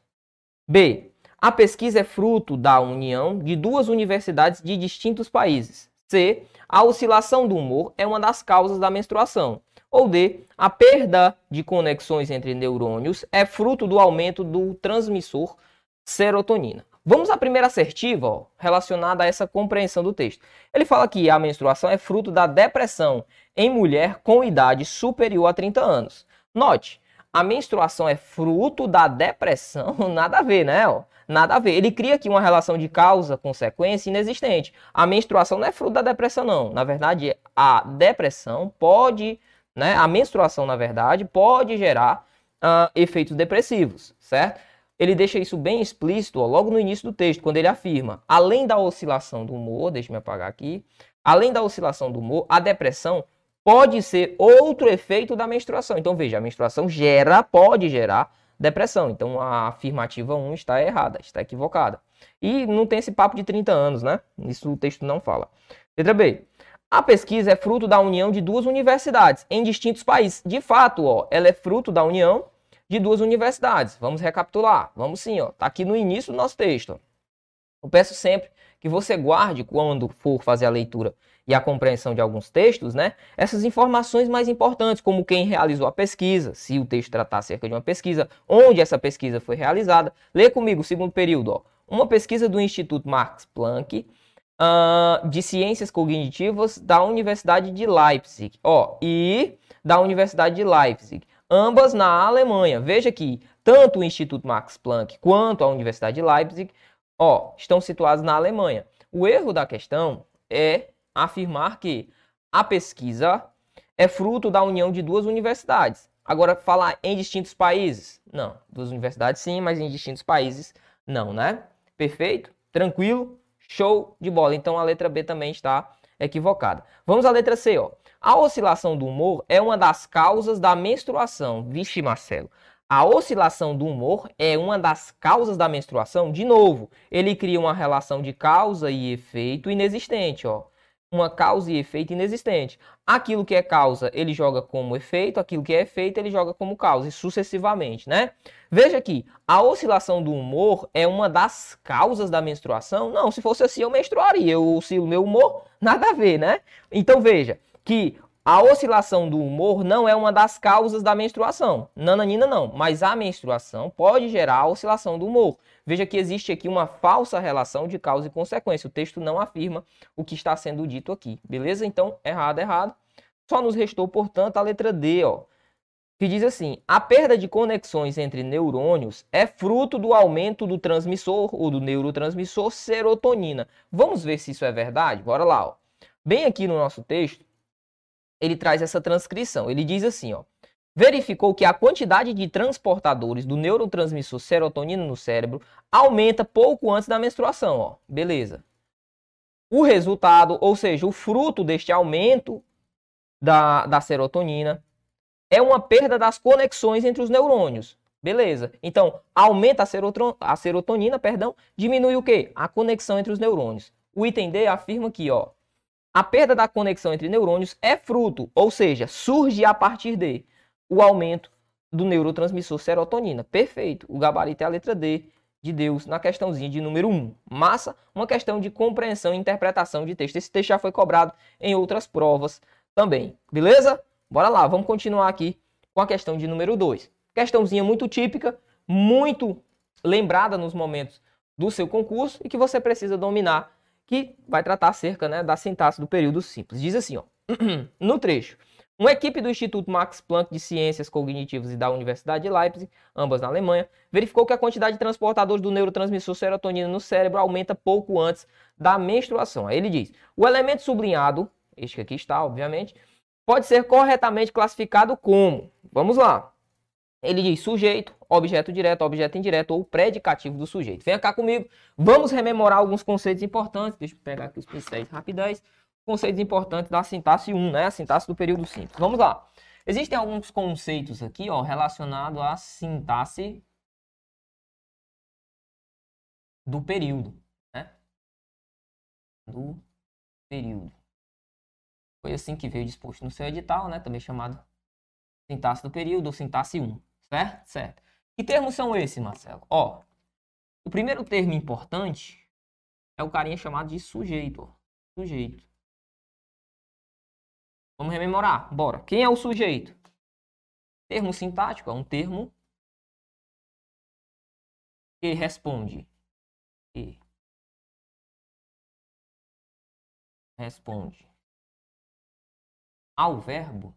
B. 0.69 1.13
A 1.43 1.51
pesquisa 1.51 2.01
é 2.01 2.05
fruto 2.05 2.57
da 2.57 2.81
união 2.81 3.39
de 3.39 3.57
duas 3.57 3.89
universidades 3.89 4.61
de 4.61 4.77
distintos 4.77 5.29
países. 5.29 5.91
C. 6.11 6.43
A 6.69 6.83
oscilação 6.83 7.47
do 7.47 7.57
humor 7.57 7.95
é 7.97 8.07
uma 8.07 8.21
das 8.21 8.43
causas 8.43 8.79
da 8.79 8.91
menstruação. 8.91 9.63
Ou 9.91 10.09
D. 10.09 10.41
A 10.57 10.69
perda 10.71 11.37
de 11.51 11.65
conexões 11.65 12.31
entre 12.31 12.55
neurônios 12.55 13.25
é 13.33 13.45
fruto 13.45 13.87
do 13.87 13.99
aumento 13.99 14.45
do 14.45 14.75
transmissor 14.75 15.57
serotonina. 16.05 16.85
Vamos 17.05 17.31
à 17.31 17.37
primeira 17.37 17.67
assertiva 17.67 18.29
ó, 18.29 18.45
relacionada 18.59 19.25
a 19.25 19.27
essa 19.27 19.47
compreensão 19.47 20.03
do 20.03 20.13
texto. 20.13 20.45
Ele 20.73 20.85
fala 20.85 21.09
que 21.09 21.31
a 21.31 21.39
menstruação 21.39 21.89
é 21.89 21.97
fruto 21.97 22.31
da 22.31 22.47
depressão 22.47 23.25
em 23.57 23.71
mulher 23.71 24.21
com 24.23 24.45
idade 24.45 24.85
superior 24.85 25.47
a 25.47 25.55
30 25.55 25.81
anos. 25.81 26.27
Note, 26.55 27.01
a 27.33 27.43
menstruação 27.43 28.09
é 28.09 28.17
fruto 28.17 28.87
da 28.87 29.09
depressão, 29.09 29.97
nada 30.13 30.39
a 30.39 30.43
ver, 30.43 30.65
né? 30.65 30.87
Ó? 30.87 31.05
Nada 31.27 31.55
a 31.55 31.59
ver. 31.59 31.73
Ele 31.73 31.91
cria 31.93 32.17
aqui 32.17 32.29
uma 32.29 32.41
relação 32.41 32.77
de 32.77 32.89
causa-consequência 32.89 34.11
inexistente. 34.11 34.75
A 34.93 35.07
menstruação 35.07 35.59
não 35.59 35.67
é 35.67 35.73
fruto 35.73 35.95
da 35.95 36.03
depressão, 36.03 36.45
não. 36.45 36.73
Na 36.73 36.83
verdade, 36.85 37.37
a 37.55 37.83
depressão 37.85 38.73
pode, 38.79 39.39
né? 39.75 39.95
A 39.95 40.07
menstruação, 40.09 40.67
na 40.67 40.77
verdade, 40.77 41.25
pode 41.25 41.77
gerar 41.77 42.27
uh, 42.63 42.91
efeitos 42.95 43.37
depressivos, 43.37 44.15
certo? 44.19 44.61
Ele 44.99 45.15
deixa 45.15 45.39
isso 45.39 45.57
bem 45.57 45.81
explícito 45.81 46.41
ó, 46.41 46.47
logo 46.47 46.71
no 46.71 46.79
início 46.79 47.11
do 47.11 47.15
texto, 47.15 47.43
quando 47.43 47.57
ele 47.57 47.67
afirma: 47.67 48.23
além 48.29 48.67
da 48.67 48.79
oscilação 48.79 49.47
do 49.47 49.55
humor, 49.55 49.91
deixa 49.91 50.11
eu 50.11 50.13
me 50.13 50.19
apagar 50.19 50.49
aqui, 50.49 50.85
além 51.25 51.53
da 51.53 51.63
oscilação 51.63 52.13
do 52.13 52.19
humor, 52.19 52.45
a 52.49 52.61
depressão 52.61 53.25
pode 53.65 54.03
ser 54.03 54.35
outro 54.39 54.89
efeito 54.89 55.35
da 55.35 55.47
menstruação. 55.47 55.97
Então 55.97 56.15
veja, 56.17 56.39
a 56.39 56.41
menstruação 56.41 56.89
gera, 56.89 57.43
pode 57.43 57.89
gerar 57.89 58.35
depressão. 58.59 59.11
Então 59.11 59.41
a 59.41 59.69
afirmativa 59.69 60.35
1 60.35 60.55
está 60.55 60.83
errada, 60.83 61.19
está 61.23 61.41
equivocada. 61.41 62.01
E 62.43 62.67
não 62.67 62.87
tem 62.87 62.99
esse 62.99 63.13
papo 63.13 63.37
de 63.37 63.43
30 63.43 63.73
anos, 63.73 64.03
né? 64.03 64.21
Isso 64.39 64.71
o 64.71 64.77
texto 64.77 65.05
não 65.05 65.21
fala. 65.21 65.49
Letra 65.97 66.13
B. 66.13 66.45
A 66.93 67.03
pesquisa 67.03 67.53
é 67.53 67.57
fruto 67.57 67.87
da 67.87 68.01
união 68.01 68.33
de 68.33 68.41
duas 68.41 68.67
universidades 68.67 69.47
em 69.49 69.63
distintos 69.63 70.03
países. 70.03 70.43
De 70.45 70.61
fato, 70.61 71.05
ó, 71.05 71.29
ela 71.31 71.47
é 71.47 71.53
fruto 71.53 71.93
da 71.93 72.03
união 72.03 72.47
de 72.89 72.99
duas 72.99 73.21
universidades. 73.21 73.97
Vamos 74.01 74.21
recapitular. 74.21 74.91
Vamos 74.97 75.21
sim, 75.21 75.41
ó. 75.41 75.53
Tá 75.53 75.67
aqui 75.67 75.85
no 75.85 75.95
início 75.95 76.33
do 76.33 76.37
nosso 76.37 76.57
texto. 76.57 76.99
Eu 77.81 77.89
peço 77.89 78.13
sempre 78.13 78.51
que 78.81 78.89
você 78.89 79.17
guarde 79.17 79.63
quando 79.63 80.09
for 80.09 80.43
fazer 80.43 80.67
a 80.67 80.71
leitura 80.71 81.15
e 81.47 81.55
a 81.55 81.61
compreensão 81.61 82.13
de 82.13 82.21
alguns 82.21 82.51
textos, 82.51 82.93
né? 82.93 83.15
Essas 83.37 83.63
informações 83.63 84.29
mais 84.29 84.49
importantes, 84.49 85.01
como 85.01 85.25
quem 85.25 85.47
realizou 85.47 85.87
a 85.87 85.93
pesquisa, 85.93 86.55
se 86.55 86.77
o 86.81 86.85
texto 86.85 87.13
tratar 87.13 87.39
acerca 87.39 87.69
de 87.69 87.75
uma 87.75 87.81
pesquisa, 87.81 88.29
onde 88.49 88.81
essa 88.81 88.99
pesquisa 88.99 89.39
foi 89.39 89.55
realizada. 89.55 90.13
Lê 90.35 90.51
comigo 90.51 90.81
o 90.81 90.85
segundo 90.85 91.13
período, 91.13 91.53
ó. 91.53 91.63
Uma 91.87 92.09
pesquisa 92.09 92.49
do 92.49 92.61
Instituto 92.61 93.09
Max 93.09 93.47
Planck 93.55 94.05
uh, 94.61 95.27
de 95.29 95.43
Ciências 95.43 95.91
Cognitivas 95.91 96.79
da 96.79 97.03
Universidade 97.03 97.71
de 97.71 97.87
Leipzig, 97.87 98.59
ó, 98.63 98.99
e 99.01 99.59
da 99.83 99.99
Universidade 99.99 100.57
de 100.57 100.65
Leipzig, 100.65 101.27
ambas 101.51 101.95
na 101.95 102.07
Alemanha. 102.07 102.79
Veja 102.81 103.11
que 103.11 103.41
tanto 103.65 104.01
o 104.01 104.05
Instituto 104.05 104.47
Max 104.47 104.77
Planck 104.77 105.19
quanto 105.19 105.65
a 105.65 105.69
Universidade 105.69 106.17
de 106.17 106.23
Leipzig, 106.23 106.71
ó, 107.19 107.53
estão 107.57 107.81
situados 107.81 108.23
na 108.23 108.35
Alemanha. 108.35 108.87
O 109.11 109.27
erro 109.27 109.53
da 109.53 109.67
questão 109.67 110.25
é 110.49 110.89
afirmar 111.15 111.81
que 111.81 112.11
a 112.53 112.63
pesquisa 112.63 113.45
é 113.97 114.09
fruto 114.09 114.51
da 114.51 114.63
união 114.63 114.93
de 114.93 115.03
duas 115.03 115.27
universidades. 115.27 116.09
Agora, 116.25 116.55
falar 116.55 116.99
em 117.03 117.17
distintos 117.17 117.55
países? 117.55 118.21
Não. 118.33 118.57
Duas 118.69 118.91
universidades 118.91 119.43
sim, 119.43 119.61
mas 119.61 119.81
em 119.81 119.91
distintos 119.91 120.23
países 120.23 120.73
não, 121.07 121.33
né? 121.33 121.65
Perfeito? 121.97 122.51
Tranquilo? 122.71 123.40
Show 123.73 124.17
de 124.21 124.29
bola. 124.33 124.57
Então 124.57 124.77
a 124.77 124.83
letra 124.83 125.09
B 125.09 125.23
também 125.23 125.53
está 125.53 125.93
equivocada. 126.19 126.83
Vamos 127.07 127.25
à 127.25 127.31
letra 127.31 127.55
C, 127.55 127.79
ó. 127.79 127.93
A 128.21 128.37
oscilação 128.37 128.97
do 128.97 129.07
humor 129.07 129.45
é 129.49 129.63
uma 129.63 129.79
das 129.79 130.07
causas 130.07 130.59
da 130.59 130.75
menstruação. 130.75 131.63
Vixe, 131.63 132.03
Marcelo. 132.03 132.51
A 132.89 133.05
oscilação 133.05 133.77
do 133.77 133.87
humor 133.87 134.29
é 134.37 134.59
uma 134.59 134.77
das 134.77 135.13
causas 135.13 135.57
da 135.57 135.69
menstruação. 135.69 136.33
De 136.33 136.45
novo, 136.45 136.91
ele 137.13 137.37
cria 137.37 137.61
uma 137.61 137.73
relação 137.73 138.21
de 138.21 138.33
causa 138.33 138.91
e 138.91 139.13
efeito 139.13 139.71
inexistente, 139.71 140.49
ó 140.49 140.65
uma 141.13 141.29
causa 141.29 141.73
e 141.73 141.77
efeito 141.77 142.13
inexistente. 142.13 142.79
Aquilo 143.05 143.45
que 143.45 143.55
é 143.55 143.63
causa, 143.63 144.11
ele 144.15 144.33
joga 144.33 144.63
como 144.63 144.95
efeito, 144.95 145.41
aquilo 145.41 145.63
que 145.63 145.75
é 145.75 145.83
efeito, 145.83 146.19
ele 146.19 146.31
joga 146.31 146.55
como 146.55 146.77
causa, 146.77 147.09
e 147.09 147.13
sucessivamente, 147.13 148.09
né? 148.09 148.31
Veja 148.71 148.99
aqui, 148.99 149.27
a 149.47 149.61
oscilação 149.61 150.23
do 150.23 150.33
humor 150.33 150.89
é 150.95 151.09
uma 151.09 151.29
das 151.29 151.77
causas 151.83 152.31
da 152.31 152.41
menstruação? 152.41 153.11
Não, 153.11 153.31
se 153.33 153.43
fosse 153.43 153.65
assim 153.65 153.83
eu 153.83 153.91
menstruaria, 153.91 154.53
eu 154.53 154.77
oscilo 154.77 155.07
meu 155.07 155.25
humor, 155.25 155.65
nada 155.81 156.11
a 156.11 156.13
ver, 156.13 156.39
né? 156.39 156.61
Então 156.93 157.21
veja 157.21 157.59
que 157.85 158.17
a 158.51 158.61
oscilação 158.65 159.31
do 159.31 159.39
humor 159.39 159.85
não 159.85 160.09
é 160.09 160.17
uma 160.17 160.33
das 160.33 160.59
causas 160.59 161.05
da 161.05 161.15
menstruação. 161.15 161.89
Nananina 161.95 162.49
não, 162.49 162.67
mas 162.67 163.01
a 163.01 163.15
menstruação 163.15 163.89
pode 163.89 164.29
gerar 164.29 164.57
a 164.57 164.67
oscilação 164.67 165.17
do 165.17 165.25
humor. 165.29 165.57
Veja 165.87 166.05
que 166.05 166.17
existe 166.17 166.51
aqui 166.51 166.67
uma 166.67 166.85
falsa 166.85 167.39
relação 167.39 167.87
de 167.87 167.97
causa 167.97 168.27
e 168.27 168.31
consequência. 168.31 168.89
O 168.89 168.91
texto 168.91 169.21
não 169.21 169.39
afirma 169.39 169.85
o 170.17 170.25
que 170.25 170.35
está 170.35 170.57
sendo 170.57 170.85
dito 170.85 171.13
aqui. 171.13 171.39
Beleza? 171.49 171.87
Então, 171.87 172.19
errado, 172.25 172.59
errado. 172.59 172.93
Só 173.49 173.63
nos 173.63 173.77
restou, 173.77 174.09
portanto, 174.09 174.57
a 174.57 174.63
letra 174.63 174.93
D, 174.93 175.23
ó, 175.23 175.43
que 176.19 176.27
diz 176.27 176.43
assim: 176.43 176.79
a 176.89 177.01
perda 177.01 177.39
de 177.39 177.47
conexões 177.47 178.19
entre 178.19 178.43
neurônios 178.43 179.25
é 179.31 179.47
fruto 179.47 179.97
do 179.97 180.13
aumento 180.13 180.67
do 180.67 180.77
transmissor 180.77 181.55
ou 181.55 181.71
do 181.71 181.81
neurotransmissor 181.81 182.73
serotonina. 182.73 183.69
Vamos 183.93 184.25
ver 184.25 184.39
se 184.39 184.51
isso 184.51 184.65
é 184.65 184.73
verdade? 184.73 185.23
Bora 185.23 185.45
lá, 185.45 185.69
ó. 185.69 185.75
Bem 186.25 186.47
aqui 186.47 186.67
no 186.67 186.77
nosso 186.77 187.01
texto, 187.05 187.45
ele 188.41 188.57
traz 188.57 188.83
essa 188.83 189.01
transcrição. 189.01 189.71
Ele 189.71 189.85
diz 189.85 190.03
assim, 190.03 190.33
ó: 190.33 190.45
verificou 190.95 191.55
que 191.55 191.65
a 191.65 191.75
quantidade 191.75 192.33
de 192.33 192.49
transportadores 192.49 193.45
do 193.45 193.57
neurotransmissor 193.57 194.41
serotonina 194.41 195.05
no 195.05 195.17
cérebro 195.17 195.61
aumenta 195.91 196.45
pouco 196.45 196.91
antes 196.91 197.09
da 197.09 197.19
menstruação. 197.19 197.79
Ó. 197.79 197.97
Beleza. 198.09 198.65
O 199.71 199.83
resultado, 199.83 200.59
ou 200.61 200.75
seja, 200.75 201.07
o 201.07 201.13
fruto 201.13 201.63
deste 201.63 201.93
aumento 201.93 202.63
da, 203.41 203.87
da 203.87 204.01
serotonina 204.01 204.83
é 205.49 205.63
uma 205.63 205.81
perda 205.81 206.19
das 206.19 206.39
conexões 206.39 207.05
entre 207.05 207.23
os 207.23 207.31
neurônios. 207.31 207.99
Beleza. 208.23 208.73
Então, 208.83 209.21
aumenta 209.35 209.83
a, 209.83 209.87
serotron, 209.87 210.37
a 210.41 210.55
serotonina, 210.55 211.19
perdão, 211.19 211.55
diminui 211.77 212.17
o 212.17 212.23
quê? 212.23 212.53
A 212.55 212.69
conexão 212.69 213.19
entre 213.19 213.33
os 213.33 213.39
neurônios. 213.39 213.93
O 214.15 214.27
item 214.27 214.51
D 214.51 214.67
afirma 214.67 215.09
aqui, 215.09 215.31
ó, 215.31 215.49
a 216.13 216.25
perda 216.25 216.55
da 216.55 216.67
conexão 216.67 217.13
entre 217.13 217.29
neurônios 217.29 217.77
é 217.81 217.97
fruto, 217.97 218.51
ou 218.55 218.71
seja, 218.71 219.07
surge 219.07 219.65
a 219.65 219.73
partir 219.73 220.17
de 220.17 220.45
o 220.89 221.01
aumento 221.01 221.51
do 221.93 222.05
neurotransmissor 222.05 222.79
serotonina. 222.79 223.45
Perfeito. 223.45 224.07
O 224.09 224.19
gabarito 224.19 224.63
é 224.63 224.67
a 224.67 224.71
letra 224.71 224.95
D 224.95 225.25
de 225.63 225.73
Deus 225.73 226.07
na 226.07 226.19
questãozinha 226.19 226.69
de 226.69 226.81
número 226.81 227.09
1. 227.09 227.35
Massa, 227.51 227.95
uma 228.15 228.27
questão 228.27 228.61
de 228.61 228.71
compreensão 228.71 229.35
e 229.35 229.37
interpretação 229.37 230.05
de 230.05 230.15
texto. 230.15 230.37
Esse 230.37 230.51
texto 230.51 230.69
já 230.69 230.79
foi 230.79 230.91
cobrado 230.91 231.33
em 231.61 231.75
outras 231.75 232.07
provas 232.07 232.61
também. 232.95 233.37
Beleza? 233.53 234.03
Bora 234.31 234.49
lá, 234.49 234.67
vamos 234.67 234.87
continuar 234.87 235.29
aqui 235.29 235.59
com 235.93 236.01
a 236.01 236.07
questão 236.07 236.37
de 236.37 236.47
número 236.47 236.77
2. 236.77 237.11
Questãozinha 237.35 237.85
muito 237.85 238.09
típica, 238.09 238.59
muito 238.87 239.63
lembrada 240.05 240.57
nos 240.57 240.75
momentos 240.75 241.21
do 241.57 241.71
seu 241.71 241.87
concurso 241.87 242.41
e 242.45 242.49
que 242.49 242.57
você 242.57 242.81
precisa 242.81 243.19
dominar, 243.19 243.71
que 244.11 244.35
vai 244.49 244.61
tratar 244.61 244.89
acerca 244.89 245.29
né, 245.29 245.41
da 245.41 245.57
sintaxe 245.57 246.01
do 246.01 246.07
período 246.07 246.43
simples. 246.43 246.81
Diz 246.81 246.97
assim, 246.97 247.17
ó, 247.17 247.23
no 248.01 248.19
trecho. 248.19 248.59
Uma 248.99 249.13
equipe 249.13 249.41
do 249.41 249.49
Instituto 249.49 249.89
Max 249.89 250.21
Planck 250.21 250.53
de 250.53 250.59
Ciências 250.59 251.09
Cognitivas 251.09 251.71
e 251.71 251.77
da 251.77 251.89
Universidade 251.89 252.43
de 252.43 252.51
Leipzig, 252.51 252.91
ambas 253.15 253.41
na 253.41 253.47
Alemanha, 253.47 253.89
verificou 254.11 254.45
que 254.45 254.53
a 254.53 254.59
quantidade 254.59 254.95
de 254.95 254.99
transportadores 254.99 255.63
do 255.63 255.71
neurotransmissor 255.71 256.35
serotonina 256.35 256.89
no 256.89 256.99
cérebro 256.99 257.39
aumenta 257.39 257.73
pouco 257.73 258.21
antes 258.21 258.49
da 258.77 258.99
menstruação. 258.99 259.69
Aí 259.69 259.79
ele 259.79 259.89
diz: 259.89 260.13
o 260.37 260.47
elemento 260.47 260.83
sublinhado, 260.83 261.49
este 261.77 261.95
que 261.95 262.03
aqui 262.03 262.15
está, 262.17 262.45
obviamente, 262.45 262.95
pode 263.47 263.65
ser 263.65 263.85
corretamente 263.85 264.53
classificado 264.53 265.17
como. 265.17 265.71
Vamos 265.93 266.17
lá. 266.17 266.50
Ele 267.23 267.43
diz 267.43 267.61
sujeito, 267.61 268.15
objeto 268.29 268.73
direto, 268.73 269.03
objeto 269.03 269.37
indireto 269.37 269.73
ou 269.73 269.85
predicativo 269.85 270.57
do 270.57 270.67
sujeito. 270.67 271.05
Venha 271.05 271.19
cá 271.19 271.35
comigo. 271.35 271.69
Vamos 271.97 272.31
rememorar 272.31 272.79
alguns 272.79 273.03
conceitos 273.03 273.43
importantes. 273.43 273.99
Deixa 273.99 274.15
eu 274.15 274.19
pegar 274.21 274.47
aqui 274.47 274.59
os 274.59 274.67
pincéis 274.67 275.09
rapidez 275.11 275.63
conceitos 276.05 276.41
importantes 276.41 276.91
da 276.91 277.03
sintaxe 277.03 277.53
1, 277.55 277.71
né? 277.73 277.87
A 277.87 277.91
sintaxe 277.91 278.27
do 278.27 278.35
período 278.35 278.67
simples. 278.67 278.99
Vamos 278.99 279.19
lá. 279.19 279.49
Existem 279.87 280.19
alguns 280.19 280.51
conceitos 280.51 281.23
aqui, 281.23 281.49
ó, 281.51 281.63
relacionados 281.63 282.41
à 282.41 282.57
sintaxe 282.57 283.63
do 286.67 286.83
período, 286.83 287.33
né? 287.75 287.95
Do 289.47 289.81
período. 290.49 290.93
Foi 292.23 292.33
assim 292.33 292.57
que 292.57 292.69
veio 292.69 292.85
disposto 292.85 293.25
no 293.25 293.31
seu 293.31 293.47
edital, 293.47 293.89
né? 293.89 294.01
Também 294.01 294.21
chamado 294.21 294.63
sintaxe 295.51 295.83
do 295.83 295.91
período 295.91 296.27
ou 296.27 296.33
sintaxe 296.33 296.81
1, 296.81 297.01
certo? 297.33 297.67
Certo. 297.67 298.03
Que 298.37 298.45
termos 298.45 298.75
são 298.75 298.95
esses, 298.97 299.23
Marcelo? 299.23 299.67
Ó, 299.71 300.03
o 300.85 300.91
primeiro 300.91 301.25
termo 301.25 301.53
importante 301.53 302.49
é 303.17 303.23
o 303.23 303.31
carinha 303.31 303.57
chamado 303.57 303.89
de 303.89 304.01
sujeito. 304.01 304.75
Sujeito. 305.19 305.65
Vamos 307.99 308.13
rememorar. 308.13 308.75
Bora. 308.75 309.05
Quem 309.05 309.23
é 309.23 309.29
o 309.29 309.37
sujeito? 309.37 309.95
Termo 311.09 311.33
sintático 311.33 311.91
é 311.91 311.93
um 311.93 312.03
termo 312.03 312.51
que 315.21 315.35
responde. 315.35 316.09
Que 316.95 317.21
responde 320.59 321.29
ao 323.17 323.39
verbo. 323.39 323.95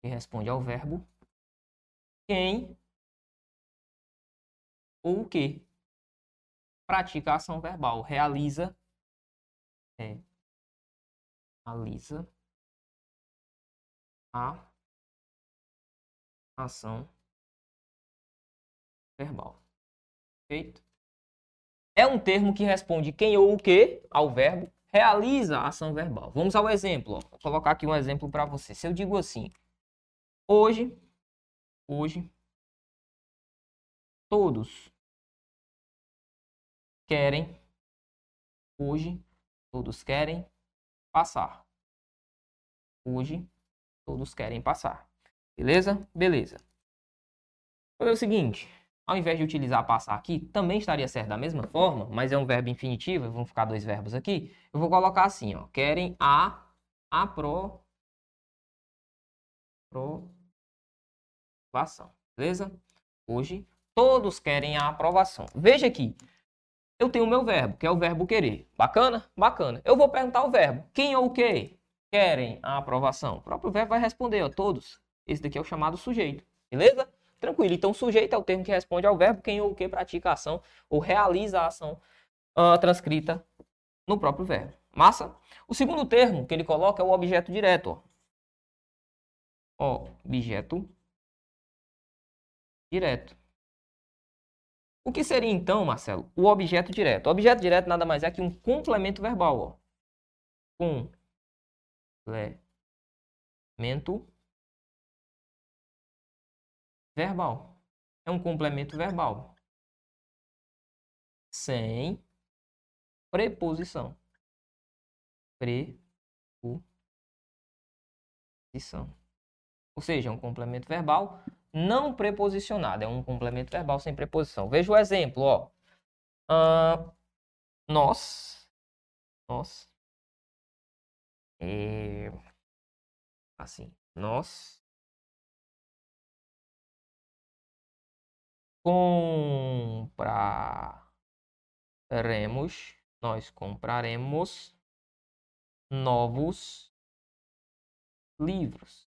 Que 0.00 0.08
responde 0.08 0.48
ao 0.48 0.62
verbo. 0.62 1.06
Quem 2.26 2.76
ou 5.02 5.22
o 5.22 5.28
que 5.28 5.66
pratica 6.86 7.32
a 7.32 7.36
ação 7.36 7.60
verbal, 7.60 8.02
realiza 8.02 8.76
é, 9.98 10.18
realiza 11.66 12.28
a 14.32 14.58
ação 16.56 17.08
verbal. 19.18 19.62
Feito? 20.48 20.82
É 21.94 22.06
um 22.06 22.18
termo 22.18 22.54
que 22.54 22.64
responde 22.64 23.12
quem 23.12 23.36
ou 23.36 23.52
o 23.54 23.58
que 23.58 24.02
ao 24.10 24.30
verbo 24.30 24.72
realiza 24.92 25.58
a 25.58 25.68
ação 25.68 25.94
verbal. 25.94 26.30
Vamos 26.30 26.54
ao 26.54 26.68
exemplo. 26.68 27.14
Ó. 27.14 27.20
Vou 27.20 27.38
colocar 27.40 27.72
aqui 27.72 27.86
um 27.86 27.94
exemplo 27.94 28.30
para 28.30 28.44
você. 28.44 28.74
Se 28.74 28.86
eu 28.86 28.92
digo 28.92 29.16
assim, 29.16 29.52
hoje, 30.46 30.96
hoje, 31.86 32.30
todos 34.28 34.92
querem, 37.06 37.60
hoje, 38.78 39.22
todos 39.70 40.02
querem 40.02 40.46
passar. 41.12 41.66
Hoje, 43.04 43.46
todos 44.06 44.34
querem 44.34 44.62
passar. 44.62 45.10
Beleza? 45.56 46.08
Beleza. 46.14 46.56
Vou 47.98 48.06
ver 48.06 48.12
o 48.12 48.16
seguinte. 48.16 48.68
Ao 49.06 49.16
invés 49.16 49.36
de 49.36 49.44
utilizar 49.44 49.86
passar 49.86 50.14
aqui, 50.14 50.40
também 50.40 50.78
estaria 50.78 51.08
certo 51.08 51.28
da 51.28 51.36
mesma 51.36 51.64
forma, 51.64 52.06
mas 52.06 52.32
é 52.32 52.38
um 52.38 52.46
verbo 52.46 52.68
infinitivo, 52.68 53.30
vão 53.30 53.44
ficar 53.44 53.64
dois 53.64 53.84
verbos 53.84 54.14
aqui. 54.14 54.56
Eu 54.72 54.80
vou 54.80 54.88
colocar 54.88 55.24
assim, 55.24 55.54
ó. 55.54 55.66
Querem 55.66 56.16
a 56.18 56.64
aprovação. 61.72 62.10
Beleza? 62.36 62.70
Hoje, 63.26 63.66
todos 63.94 64.38
querem 64.38 64.76
a 64.76 64.88
aprovação. 64.88 65.46
Veja 65.54 65.86
aqui, 65.86 66.14
eu 66.98 67.08
tenho 67.08 67.24
o 67.24 67.28
meu 67.28 67.44
verbo, 67.44 67.76
que 67.78 67.86
é 67.86 67.90
o 67.90 67.96
verbo 67.96 68.26
querer. 68.26 68.68
Bacana? 68.76 69.24
Bacana. 69.36 69.80
Eu 69.84 69.96
vou 69.96 70.08
perguntar 70.08 70.44
o 70.44 70.50
verbo. 70.50 70.86
Quem 70.92 71.16
ou 71.16 71.26
o 71.26 71.30
que 71.30 71.78
querem 72.10 72.58
a 72.62 72.76
aprovação? 72.76 73.38
O 73.38 73.40
próprio 73.40 73.72
verbo 73.72 73.90
vai 73.90 74.00
responder, 74.00 74.42
ó, 74.42 74.50
todos. 74.50 75.00
Esse 75.26 75.42
daqui 75.42 75.56
é 75.56 75.60
o 75.60 75.64
chamado 75.64 75.96
sujeito. 75.96 76.44
Beleza? 76.70 77.08
Tranquilo. 77.40 77.74
Então, 77.74 77.94
sujeito 77.94 78.34
é 78.34 78.38
o 78.38 78.42
termo 78.42 78.62
que 78.62 78.70
responde 78.70 79.06
ao 79.06 79.16
verbo 79.16 79.40
quem 79.40 79.60
ou 79.60 79.70
o 79.70 79.74
que 79.74 79.88
pratica 79.88 80.30
a 80.30 80.32
ação 80.34 80.60
ou 80.88 81.00
realiza 81.00 81.60
a 81.60 81.66
ação 81.66 81.98
uh, 82.56 82.78
transcrita 82.78 83.44
no 84.06 84.18
próprio 84.18 84.44
verbo. 84.44 84.74
Massa? 84.94 85.34
O 85.66 85.74
segundo 85.74 86.04
termo 86.04 86.46
que 86.46 86.52
ele 86.52 86.64
coloca 86.64 87.02
é 87.02 87.06
o 87.06 87.10
objeto 87.10 87.50
direto. 87.50 88.00
Ó. 89.78 90.06
Objeto 90.24 90.88
direto. 92.92 93.36
O 95.04 95.10
que 95.10 95.24
seria 95.24 95.50
então, 95.50 95.84
Marcelo, 95.84 96.30
o 96.36 96.44
objeto 96.46 96.92
direto? 96.92 97.26
O 97.26 97.30
objeto 97.30 97.60
direto 97.60 97.88
nada 97.88 98.04
mais 98.04 98.22
é 98.22 98.30
que 98.30 98.40
um 98.40 98.54
complemento 98.54 99.20
verbal. 99.22 99.58
Ó. 99.58 99.76
Complemento 102.26 104.26
verbal. 107.16 107.80
É 108.24 108.30
um 108.30 108.40
complemento 108.40 108.96
verbal. 108.96 109.56
Sem 111.50 112.22
preposição. 113.30 114.16
Preposição. 115.58 116.02
Ou 119.96 120.02
seja, 120.02 120.28
é 120.28 120.32
um 120.32 120.38
complemento 120.38 120.88
verbal 120.88 121.44
não 121.72 122.14
preposicionado. 122.14 123.04
É 123.04 123.06
um 123.08 123.22
complemento 123.22 123.70
verbal 123.70 123.98
sem 124.00 124.14
preposição. 124.14 124.68
Veja 124.68 124.92
o 124.92 124.96
exemplo, 124.96 125.42
ó. 125.42 125.70
Uh, 126.50 127.12
nós, 127.88 128.68
nós, 129.48 129.88
é, 131.60 132.30
assim, 133.58 133.94
nós 134.14 134.82
compraremos, 142.08 142.94
nós 143.20 143.50
compraremos 143.50 144.74
novos 145.90 146.92
livros 148.40 149.11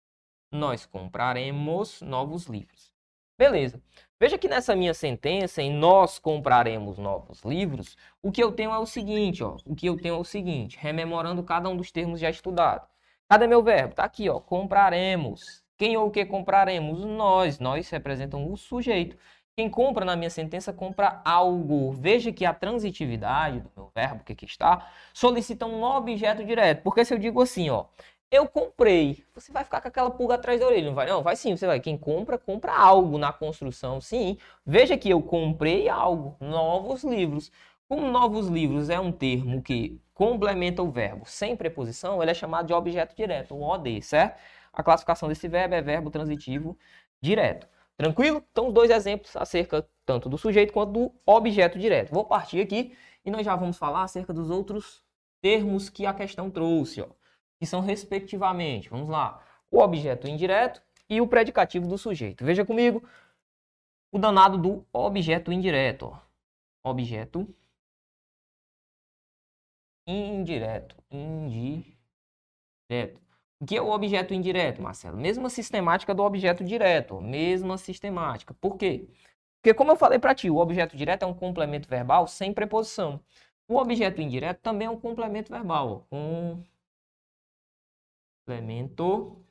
nós 0.52 0.86
compraremos 0.86 2.00
novos 2.02 2.46
livros. 2.46 2.92
Beleza. 3.38 3.82
Veja 4.20 4.38
que 4.38 4.46
nessa 4.46 4.76
minha 4.76 4.94
sentença, 4.94 5.60
em 5.60 5.72
nós 5.72 6.18
compraremos 6.18 6.98
novos 6.98 7.40
livros, 7.42 7.96
o 8.22 8.30
que 8.30 8.42
eu 8.42 8.52
tenho 8.52 8.70
é 8.70 8.78
o 8.78 8.86
seguinte, 8.86 9.42
ó. 9.42 9.56
O 9.66 9.74
que 9.74 9.86
eu 9.86 9.96
tenho 9.96 10.14
é 10.14 10.18
o 10.18 10.24
seguinte, 10.24 10.78
rememorando 10.80 11.42
cada 11.42 11.68
um 11.68 11.76
dos 11.76 11.90
termos 11.90 12.20
já 12.20 12.30
estudados. 12.30 12.86
Cadê 13.28 13.46
meu 13.46 13.62
verbo? 13.62 13.94
Tá 13.94 14.04
aqui, 14.04 14.28
ó. 14.28 14.38
Compraremos. 14.38 15.64
Quem 15.76 15.96
ou 15.96 16.06
o 16.06 16.10
que 16.10 16.24
compraremos? 16.24 17.04
Nós. 17.04 17.58
Nós 17.58 17.90
representam 17.90 18.52
o 18.52 18.56
sujeito. 18.56 19.16
Quem 19.56 19.68
compra 19.68 20.04
na 20.04 20.16
minha 20.16 20.30
sentença 20.30 20.72
compra 20.72 21.20
algo. 21.24 21.92
Veja 21.92 22.32
que 22.32 22.44
a 22.44 22.54
transitividade 22.54 23.60
do 23.60 23.70
meu 23.76 23.90
verbo, 23.94 24.24
que 24.24 24.32
aqui 24.32 24.44
está, 24.44 24.88
solicita 25.12 25.66
um 25.66 25.82
objeto 25.82 26.44
direto. 26.44 26.82
Porque 26.82 27.04
se 27.04 27.12
eu 27.12 27.18
digo 27.18 27.42
assim, 27.42 27.68
ó, 27.68 27.86
eu 28.32 28.48
comprei. 28.48 29.24
Você 29.34 29.52
vai 29.52 29.62
ficar 29.62 29.80
com 29.80 29.88
aquela 29.88 30.10
pulga 30.10 30.34
atrás 30.34 30.58
da 30.58 30.66
orelha, 30.66 30.86
não 30.86 30.94
vai? 30.94 31.06
Não, 31.06 31.22
vai 31.22 31.36
sim, 31.36 31.56
você 31.56 31.66
vai. 31.66 31.78
Quem 31.78 31.96
compra, 31.96 32.38
compra 32.38 32.72
algo 32.72 33.18
na 33.18 33.32
construção, 33.32 34.00
sim. 34.00 34.38
Veja 34.66 34.96
que 34.98 35.10
eu 35.10 35.22
comprei 35.22 35.88
algo, 35.88 36.36
novos 36.40 37.04
livros. 37.04 37.52
Como 37.88 38.08
novos 38.10 38.48
livros 38.48 38.90
é 38.90 38.98
um 38.98 39.12
termo 39.12 39.62
que 39.62 40.00
complementa 40.14 40.82
o 40.82 40.90
verbo 40.90 41.24
sem 41.26 41.54
preposição, 41.56 42.22
ele 42.22 42.30
é 42.30 42.34
chamado 42.34 42.66
de 42.66 42.72
objeto 42.72 43.14
direto, 43.14 43.54
o 43.54 43.62
OD, 43.62 44.02
certo? 44.02 44.40
a 44.72 44.82
classificação 44.82 45.28
desse 45.28 45.46
verbo 45.48 45.74
é 45.74 45.82
verbo 45.82 46.10
transitivo 46.10 46.78
direto. 47.20 47.68
Tranquilo? 47.96 48.42
Então, 48.50 48.72
dois 48.72 48.90
exemplos 48.90 49.36
acerca 49.36 49.86
tanto 50.04 50.28
do 50.28 50.38
sujeito 50.38 50.72
quanto 50.72 50.92
do 50.92 51.12
objeto 51.26 51.78
direto. 51.78 52.12
Vou 52.12 52.24
partir 52.24 52.60
aqui 52.60 52.96
e 53.24 53.30
nós 53.30 53.44
já 53.44 53.54
vamos 53.54 53.76
falar 53.76 54.04
acerca 54.04 54.32
dos 54.32 54.50
outros 54.50 55.02
termos 55.40 55.90
que 55.90 56.06
a 56.06 56.14
questão 56.14 56.50
trouxe, 56.50 57.02
ó, 57.02 57.08
que 57.62 57.66
são 57.66 57.80
respectivamente, 57.80 58.90
vamos 58.90 59.08
lá, 59.08 59.40
o 59.70 59.78
objeto 59.78 60.26
indireto 60.26 60.82
e 61.08 61.20
o 61.20 61.28
predicativo 61.28 61.86
do 61.86 61.96
sujeito. 61.96 62.44
Veja 62.44 62.64
comigo 62.64 63.08
o 64.10 64.18
danado 64.18 64.58
do 64.58 64.84
objeto 64.92 65.52
indireto. 65.52 66.12
Objeto 66.82 67.46
indireto. 70.04 70.96
Indireto. 71.08 71.94
O 73.60 73.64
que 73.64 73.76
é 73.76 73.80
o 73.80 73.90
objeto 73.90 74.34
indireto, 74.34 74.82
Marcelo? 74.82 75.16
Mesma 75.16 75.48
sistemática 75.48 76.12
do 76.12 76.24
objeto 76.24 76.64
direto. 76.64 77.20
Mesma 77.20 77.78
sistemática. 77.78 78.52
Por 78.54 78.76
quê? 78.76 79.08
Porque, 79.62 79.72
como 79.72 79.92
eu 79.92 79.96
falei 79.96 80.18
para 80.18 80.34
ti, 80.34 80.50
o 80.50 80.56
objeto 80.56 80.96
direto 80.96 81.22
é 81.22 81.26
um 81.26 81.34
complemento 81.34 81.88
verbal 81.88 82.26
sem 82.26 82.52
preposição. 82.52 83.20
O 83.68 83.76
objeto 83.76 84.20
indireto 84.20 84.58
também 84.60 84.88
é 84.88 84.90
um 84.90 84.98
complemento 84.98 85.52
verbal. 85.52 86.08
Um 86.10 86.60
complemento 88.42 89.44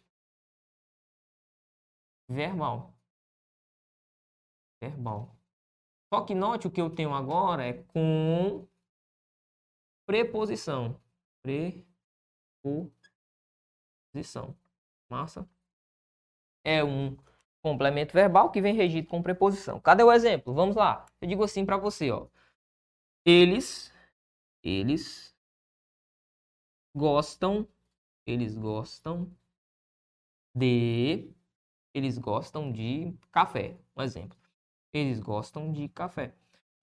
verbal. 2.29 2.93
Verbal. 4.81 5.35
Só 6.13 6.25
que 6.25 6.35
note 6.35 6.67
o 6.67 6.71
que 6.71 6.81
eu 6.81 6.89
tenho 6.89 7.13
agora 7.13 7.65
é 7.65 7.83
com 7.83 8.67
preposição. 10.05 11.01
Preposição. 11.41 12.93
Massa? 15.09 15.49
É 16.63 16.83
um 16.83 17.17
complemento 17.61 18.13
verbal 18.13 18.51
que 18.51 18.61
vem 18.61 18.75
regido 18.75 19.07
com 19.07 19.21
preposição. 19.21 19.79
Cadê 19.79 20.03
o 20.03 20.11
exemplo? 20.11 20.53
Vamos 20.53 20.75
lá. 20.75 21.05
Eu 21.21 21.27
digo 21.27 21.43
assim 21.43 21.65
para 21.65 21.77
você, 21.77 22.11
ó. 22.11 22.27
Eles, 23.25 23.93
eles 24.63 25.35
gostam, 26.93 27.67
eles 28.25 28.55
gostam 28.55 29.29
de, 30.55 31.29
eles 31.93 32.17
gostam 32.17 32.71
de 32.71 33.13
café. 33.31 33.77
Um 33.95 34.01
exemplo. 34.01 34.37
Eles 34.93 35.19
gostam 35.19 35.71
de 35.71 35.87
café. 35.89 36.33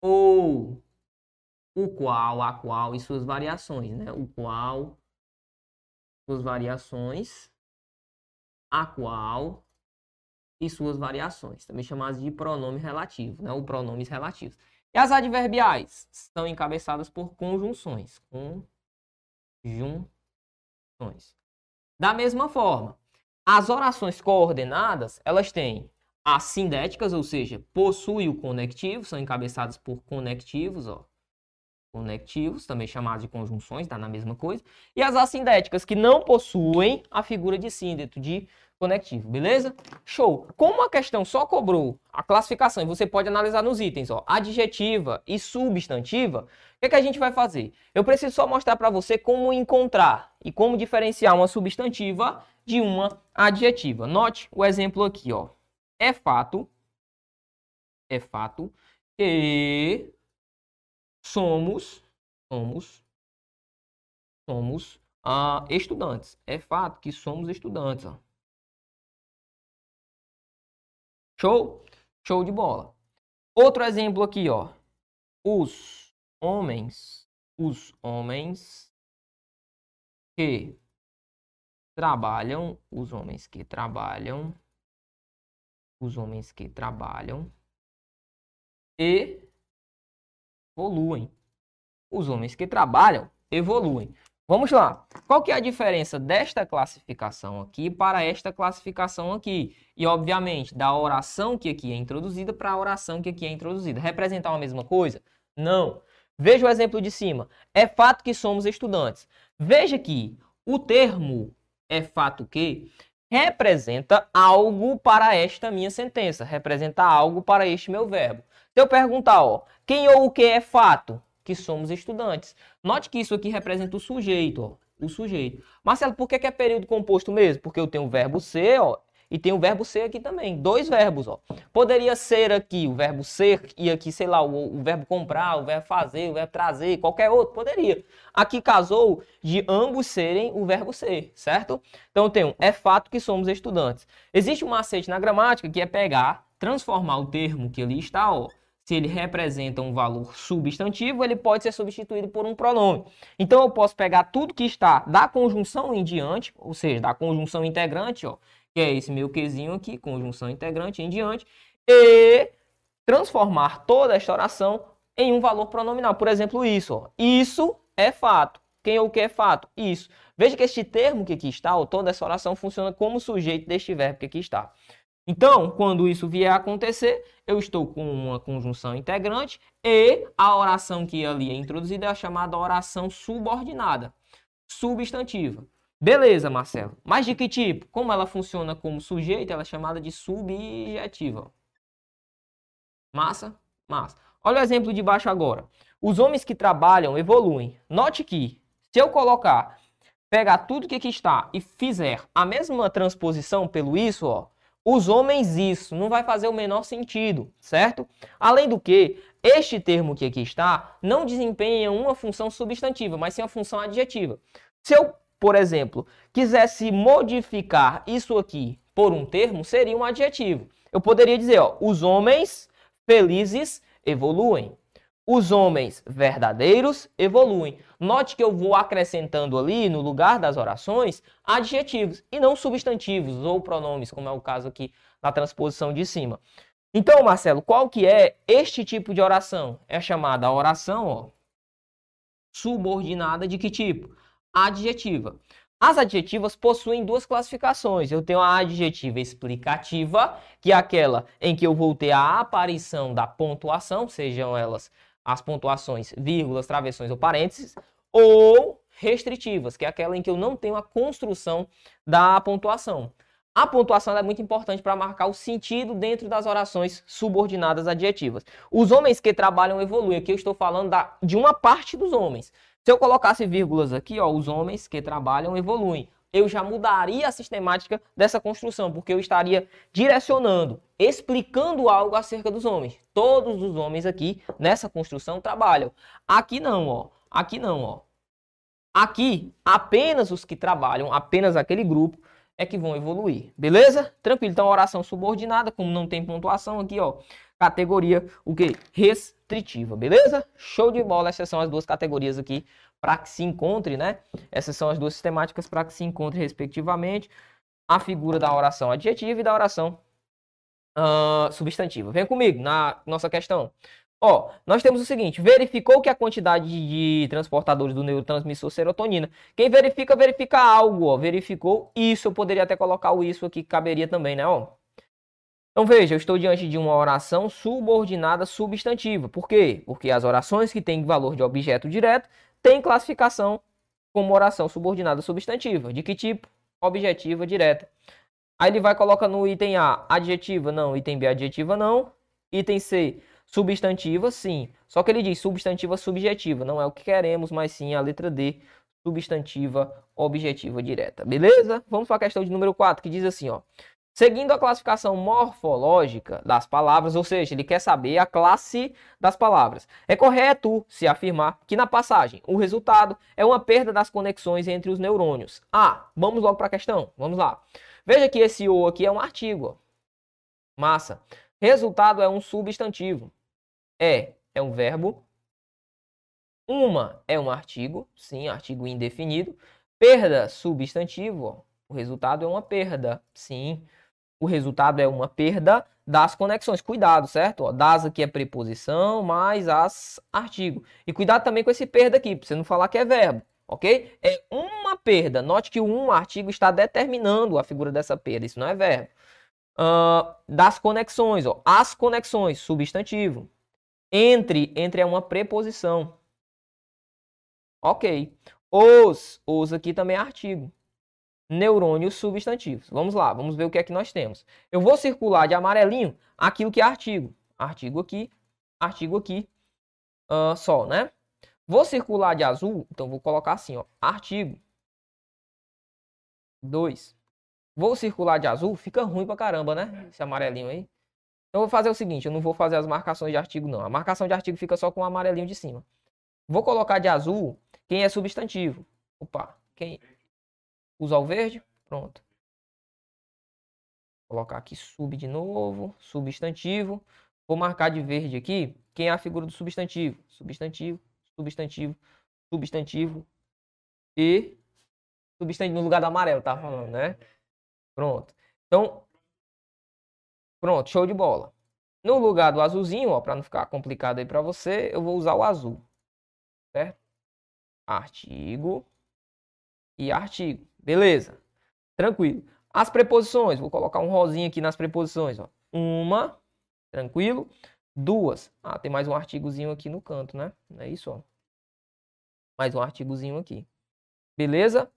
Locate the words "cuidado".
386.80-387.28, 391.12-391.44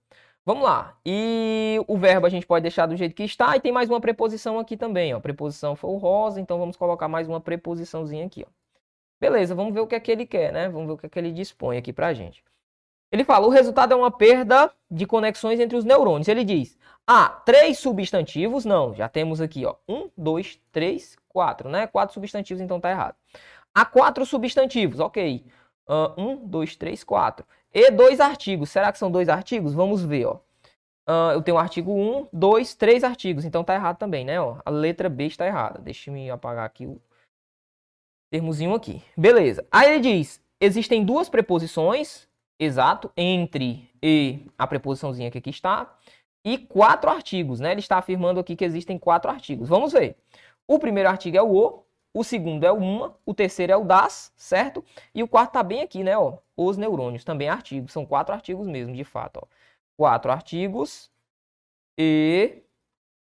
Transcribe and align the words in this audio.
Vamos 0.44 0.64
lá. 0.64 0.98
E 1.04 1.76
o 1.88 1.98
verbo 1.98 2.26
a 2.26 2.30
gente 2.30 2.46
pode 2.46 2.62
deixar 2.62 2.86
do 2.86 2.96
jeito 2.96 3.14
que 3.14 3.24
está. 3.24 3.56
E 3.56 3.60
tem 3.60 3.72
mais 3.72 3.90
uma 3.90 4.00
preposição 4.00 4.58
aqui 4.58 4.76
também, 4.76 5.12
ó. 5.14 5.18
A 5.18 5.20
preposição 5.20 5.76
foi 5.76 5.90
o 5.90 5.96
rosa, 5.96 6.40
então 6.40 6.58
vamos 6.58 6.76
colocar 6.76 7.08
mais 7.08 7.28
uma 7.28 7.40
preposiçãozinha 7.40 8.24
aqui, 8.26 8.44
ó. 8.46 8.50
Beleza, 9.20 9.54
vamos 9.54 9.74
ver 9.74 9.80
o 9.80 9.86
que 9.86 9.94
é 9.94 10.00
que 10.00 10.12
ele 10.12 10.26
quer, 10.26 10.52
né? 10.52 10.68
Vamos 10.68 10.86
ver 10.86 10.92
o 10.94 10.98
que 10.98 11.06
é 11.06 11.08
que 11.08 11.18
ele 11.18 11.32
dispõe 11.32 11.78
aqui 11.78 11.92
pra 11.92 12.14
gente. 12.14 12.44
Ele 13.10 13.24
fala: 13.24 13.46
o 13.46 13.50
resultado 13.50 13.92
é 13.92 13.96
uma 13.96 14.10
perda 14.10 14.70
de 14.90 15.06
conexões 15.06 15.60
entre 15.60 15.76
os 15.76 15.84
neurônios. 15.84 16.28
Ele 16.28 16.44
diz: 16.44 16.78
há 17.06 17.28
três 17.28 17.78
substantivos. 17.78 18.64
Não, 18.64 18.94
já 18.94 19.08
temos 19.08 19.40
aqui, 19.40 19.64
ó. 19.64 19.76
Um, 19.88 20.10
dois, 20.16 20.60
três, 20.72 21.16
quatro, 21.28 21.68
né? 21.68 21.86
Quatro 21.86 22.14
substantivos, 22.14 22.60
então 22.60 22.80
tá 22.80 22.90
errado. 22.90 23.16
Há 23.74 23.84
quatro 23.84 24.24
substantivos, 24.24 25.00
ok. 25.00 25.44
Uh, 25.88 26.20
um, 26.20 26.36
dois, 26.46 26.76
três, 26.76 27.04
quatro. 27.04 27.46
E 27.72 27.90
dois 27.90 28.20
artigos. 28.20 28.70
Será 28.70 28.90
que 28.90 28.98
são 28.98 29.10
dois 29.10 29.28
artigos? 29.28 29.74
Vamos 29.74 30.02
ver, 30.02 30.26
ó. 30.26 30.40
Uh, 31.08 31.34
eu 31.34 31.42
tenho 31.42 31.56
artigo 31.56 31.92
1, 31.92 32.28
2, 32.32 32.74
3 32.74 33.04
artigos. 33.04 33.44
Então 33.44 33.62
tá 33.62 33.74
errado 33.74 33.96
também, 33.96 34.24
né? 34.24 34.40
Ó, 34.40 34.56
a 34.64 34.70
letra 34.70 35.08
B 35.08 35.26
está 35.26 35.46
errada. 35.46 35.80
Deixa 35.80 36.10
eu 36.10 36.34
apagar 36.34 36.64
aqui 36.64 36.84
o 36.84 37.00
termozinho 38.30 38.74
aqui. 38.74 39.02
Beleza. 39.16 39.64
Aí 39.70 39.92
ele 39.92 40.00
diz: 40.00 40.42
existem 40.60 41.04
duas 41.04 41.28
preposições, 41.28 42.25
exato, 42.58 43.10
entre 43.16 43.90
e 44.02 44.46
a 44.58 44.66
preposiçãozinha 44.66 45.30
que 45.30 45.38
aqui 45.38 45.50
está, 45.50 45.96
e 46.44 46.58
quatro 46.58 47.10
artigos, 47.10 47.60
né? 47.60 47.72
Ele 47.72 47.80
está 47.80 47.98
afirmando 47.98 48.38
aqui 48.40 48.54
que 48.56 48.64
existem 48.64 48.98
quatro 48.98 49.30
artigos. 49.30 49.68
Vamos 49.68 49.92
ver. 49.92 50.16
O 50.66 50.78
primeiro 50.78 51.08
artigo 51.08 51.36
é 51.36 51.42
o 51.42 51.56
o, 51.56 51.84
o 52.14 52.24
segundo 52.24 52.64
é 52.64 52.72
o 52.72 52.76
uma, 52.76 53.16
o 53.26 53.34
terceiro 53.34 53.72
é 53.72 53.76
o 53.76 53.84
das, 53.84 54.32
certo? 54.36 54.84
E 55.14 55.22
o 55.22 55.28
quarto 55.28 55.52
tá 55.52 55.62
bem 55.62 55.82
aqui, 55.82 56.04
né? 56.04 56.16
Ó, 56.16 56.38
os 56.56 56.76
neurônios, 56.76 57.24
também 57.24 57.48
artigos. 57.48 57.92
São 57.92 58.06
quatro 58.06 58.34
artigos 58.34 58.66
mesmo, 58.66 58.94
de 58.94 59.04
fato. 59.04 59.40
Ó. 59.42 59.46
Quatro 59.96 60.30
artigos 60.32 61.10
e 61.98 62.62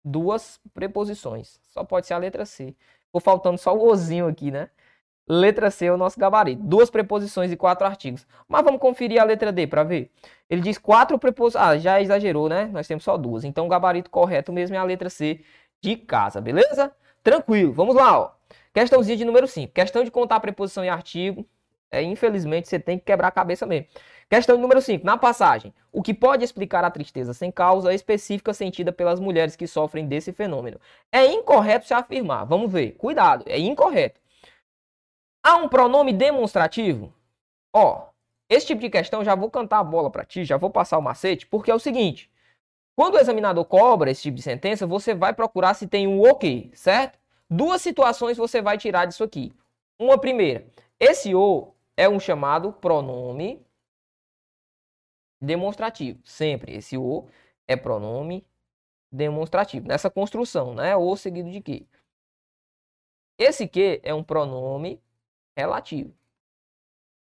duas 0.04 0.60
preposições. 0.74 1.60
Só 1.68 1.84
pode 1.84 2.06
ser 2.06 2.14
a 2.14 2.18
letra 2.18 2.44
C. 2.44 2.74
Ficou 3.06 3.20
faltando 3.20 3.58
só 3.58 3.74
o 3.76 3.88
ozinho 3.88 4.26
aqui, 4.28 4.50
né? 4.50 4.70
Letra 5.26 5.70
C 5.70 5.86
é 5.86 5.92
o 5.92 5.96
nosso 5.96 6.18
gabarito. 6.18 6.62
Duas 6.62 6.90
preposições 6.90 7.50
e 7.50 7.56
quatro 7.56 7.86
artigos. 7.86 8.26
Mas 8.46 8.62
vamos 8.62 8.80
conferir 8.80 9.20
a 9.20 9.24
letra 9.24 9.50
D 9.50 9.66
para 9.66 9.82
ver. 9.82 10.10
Ele 10.50 10.60
diz 10.60 10.76
quatro 10.76 11.18
preposições. 11.18 11.64
Ah, 11.64 11.78
já 11.78 12.00
exagerou, 12.00 12.48
né? 12.48 12.66
Nós 12.72 12.86
temos 12.86 13.04
só 13.04 13.16
duas. 13.16 13.44
Então 13.44 13.66
o 13.66 13.68
gabarito 13.68 14.10
correto 14.10 14.52
mesmo 14.52 14.76
é 14.76 14.78
a 14.78 14.84
letra 14.84 15.08
C 15.08 15.40
de 15.80 15.96
casa, 15.96 16.40
beleza? 16.40 16.92
Tranquilo. 17.22 17.72
Vamos 17.72 17.94
lá, 17.94 18.18
ó. 18.18 18.30
Questãozinha 18.72 19.16
de 19.16 19.24
número 19.24 19.46
5. 19.46 19.72
Questão 19.72 20.04
de 20.04 20.10
contar 20.10 20.40
preposição 20.40 20.84
e 20.84 20.88
artigo. 20.88 21.46
É, 21.90 22.02
infelizmente, 22.02 22.68
você 22.68 22.78
tem 22.78 22.98
que 22.98 23.04
quebrar 23.04 23.28
a 23.28 23.30
cabeça 23.30 23.64
mesmo. 23.64 23.86
Questão 24.28 24.58
número 24.58 24.80
5. 24.82 25.06
Na 25.06 25.16
passagem, 25.16 25.72
o 25.92 26.02
que 26.02 26.12
pode 26.12 26.44
explicar 26.44 26.82
a 26.84 26.90
tristeza 26.90 27.32
sem 27.32 27.52
causa 27.52 27.94
específica 27.94 28.52
sentida 28.52 28.92
pelas 28.92 29.20
mulheres 29.20 29.54
que 29.54 29.66
sofrem 29.66 30.06
desse 30.06 30.32
fenômeno? 30.32 30.80
É 31.12 31.24
incorreto 31.24 31.86
se 31.86 31.94
afirmar. 31.94 32.44
Vamos 32.44 32.70
ver. 32.72 32.92
Cuidado, 32.92 33.44
é 33.46 33.58
incorreto. 33.58 34.20
Há 35.46 35.56
um 35.56 35.68
pronome 35.68 36.10
demonstrativo? 36.10 37.12
Ó, 37.70 38.08
esse 38.48 38.66
tipo 38.66 38.80
de 38.80 38.88
questão 38.88 39.22
já 39.22 39.34
vou 39.34 39.50
cantar 39.50 39.80
a 39.80 39.84
bola 39.84 40.10
para 40.10 40.24
ti, 40.24 40.42
já 40.42 40.56
vou 40.56 40.70
passar 40.70 40.96
o 40.96 41.02
macete, 41.02 41.46
porque 41.46 41.70
é 41.70 41.74
o 41.74 41.78
seguinte: 41.78 42.30
quando 42.96 43.16
o 43.16 43.18
examinador 43.18 43.66
cobra 43.66 44.10
esse 44.10 44.22
tipo 44.22 44.36
de 44.36 44.42
sentença, 44.42 44.86
você 44.86 45.14
vai 45.14 45.34
procurar 45.34 45.74
se 45.74 45.86
tem 45.86 46.06
um 46.06 46.22
o 46.22 46.34
quê, 46.34 46.70
certo? 46.72 47.18
Duas 47.50 47.82
situações 47.82 48.38
você 48.38 48.62
vai 48.62 48.78
tirar 48.78 49.04
disso 49.04 49.22
aqui. 49.22 49.52
Uma 49.98 50.18
primeira, 50.18 50.66
esse 50.98 51.34
o 51.34 51.74
é 51.94 52.08
um 52.08 52.18
chamado 52.18 52.72
pronome 52.72 53.64
demonstrativo. 55.40 56.20
Sempre 56.24 56.74
esse 56.74 56.96
o 56.96 57.28
é 57.68 57.76
pronome 57.76 58.46
demonstrativo. 59.12 59.86
Nessa 59.88 60.10
construção, 60.10 60.74
né? 60.74 60.96
O 60.96 61.14
seguido 61.16 61.50
de 61.50 61.60
que? 61.60 61.86
Esse 63.38 63.68
que 63.68 64.00
é 64.02 64.14
um 64.14 64.24
pronome 64.24 65.02
relativo. 65.56 66.12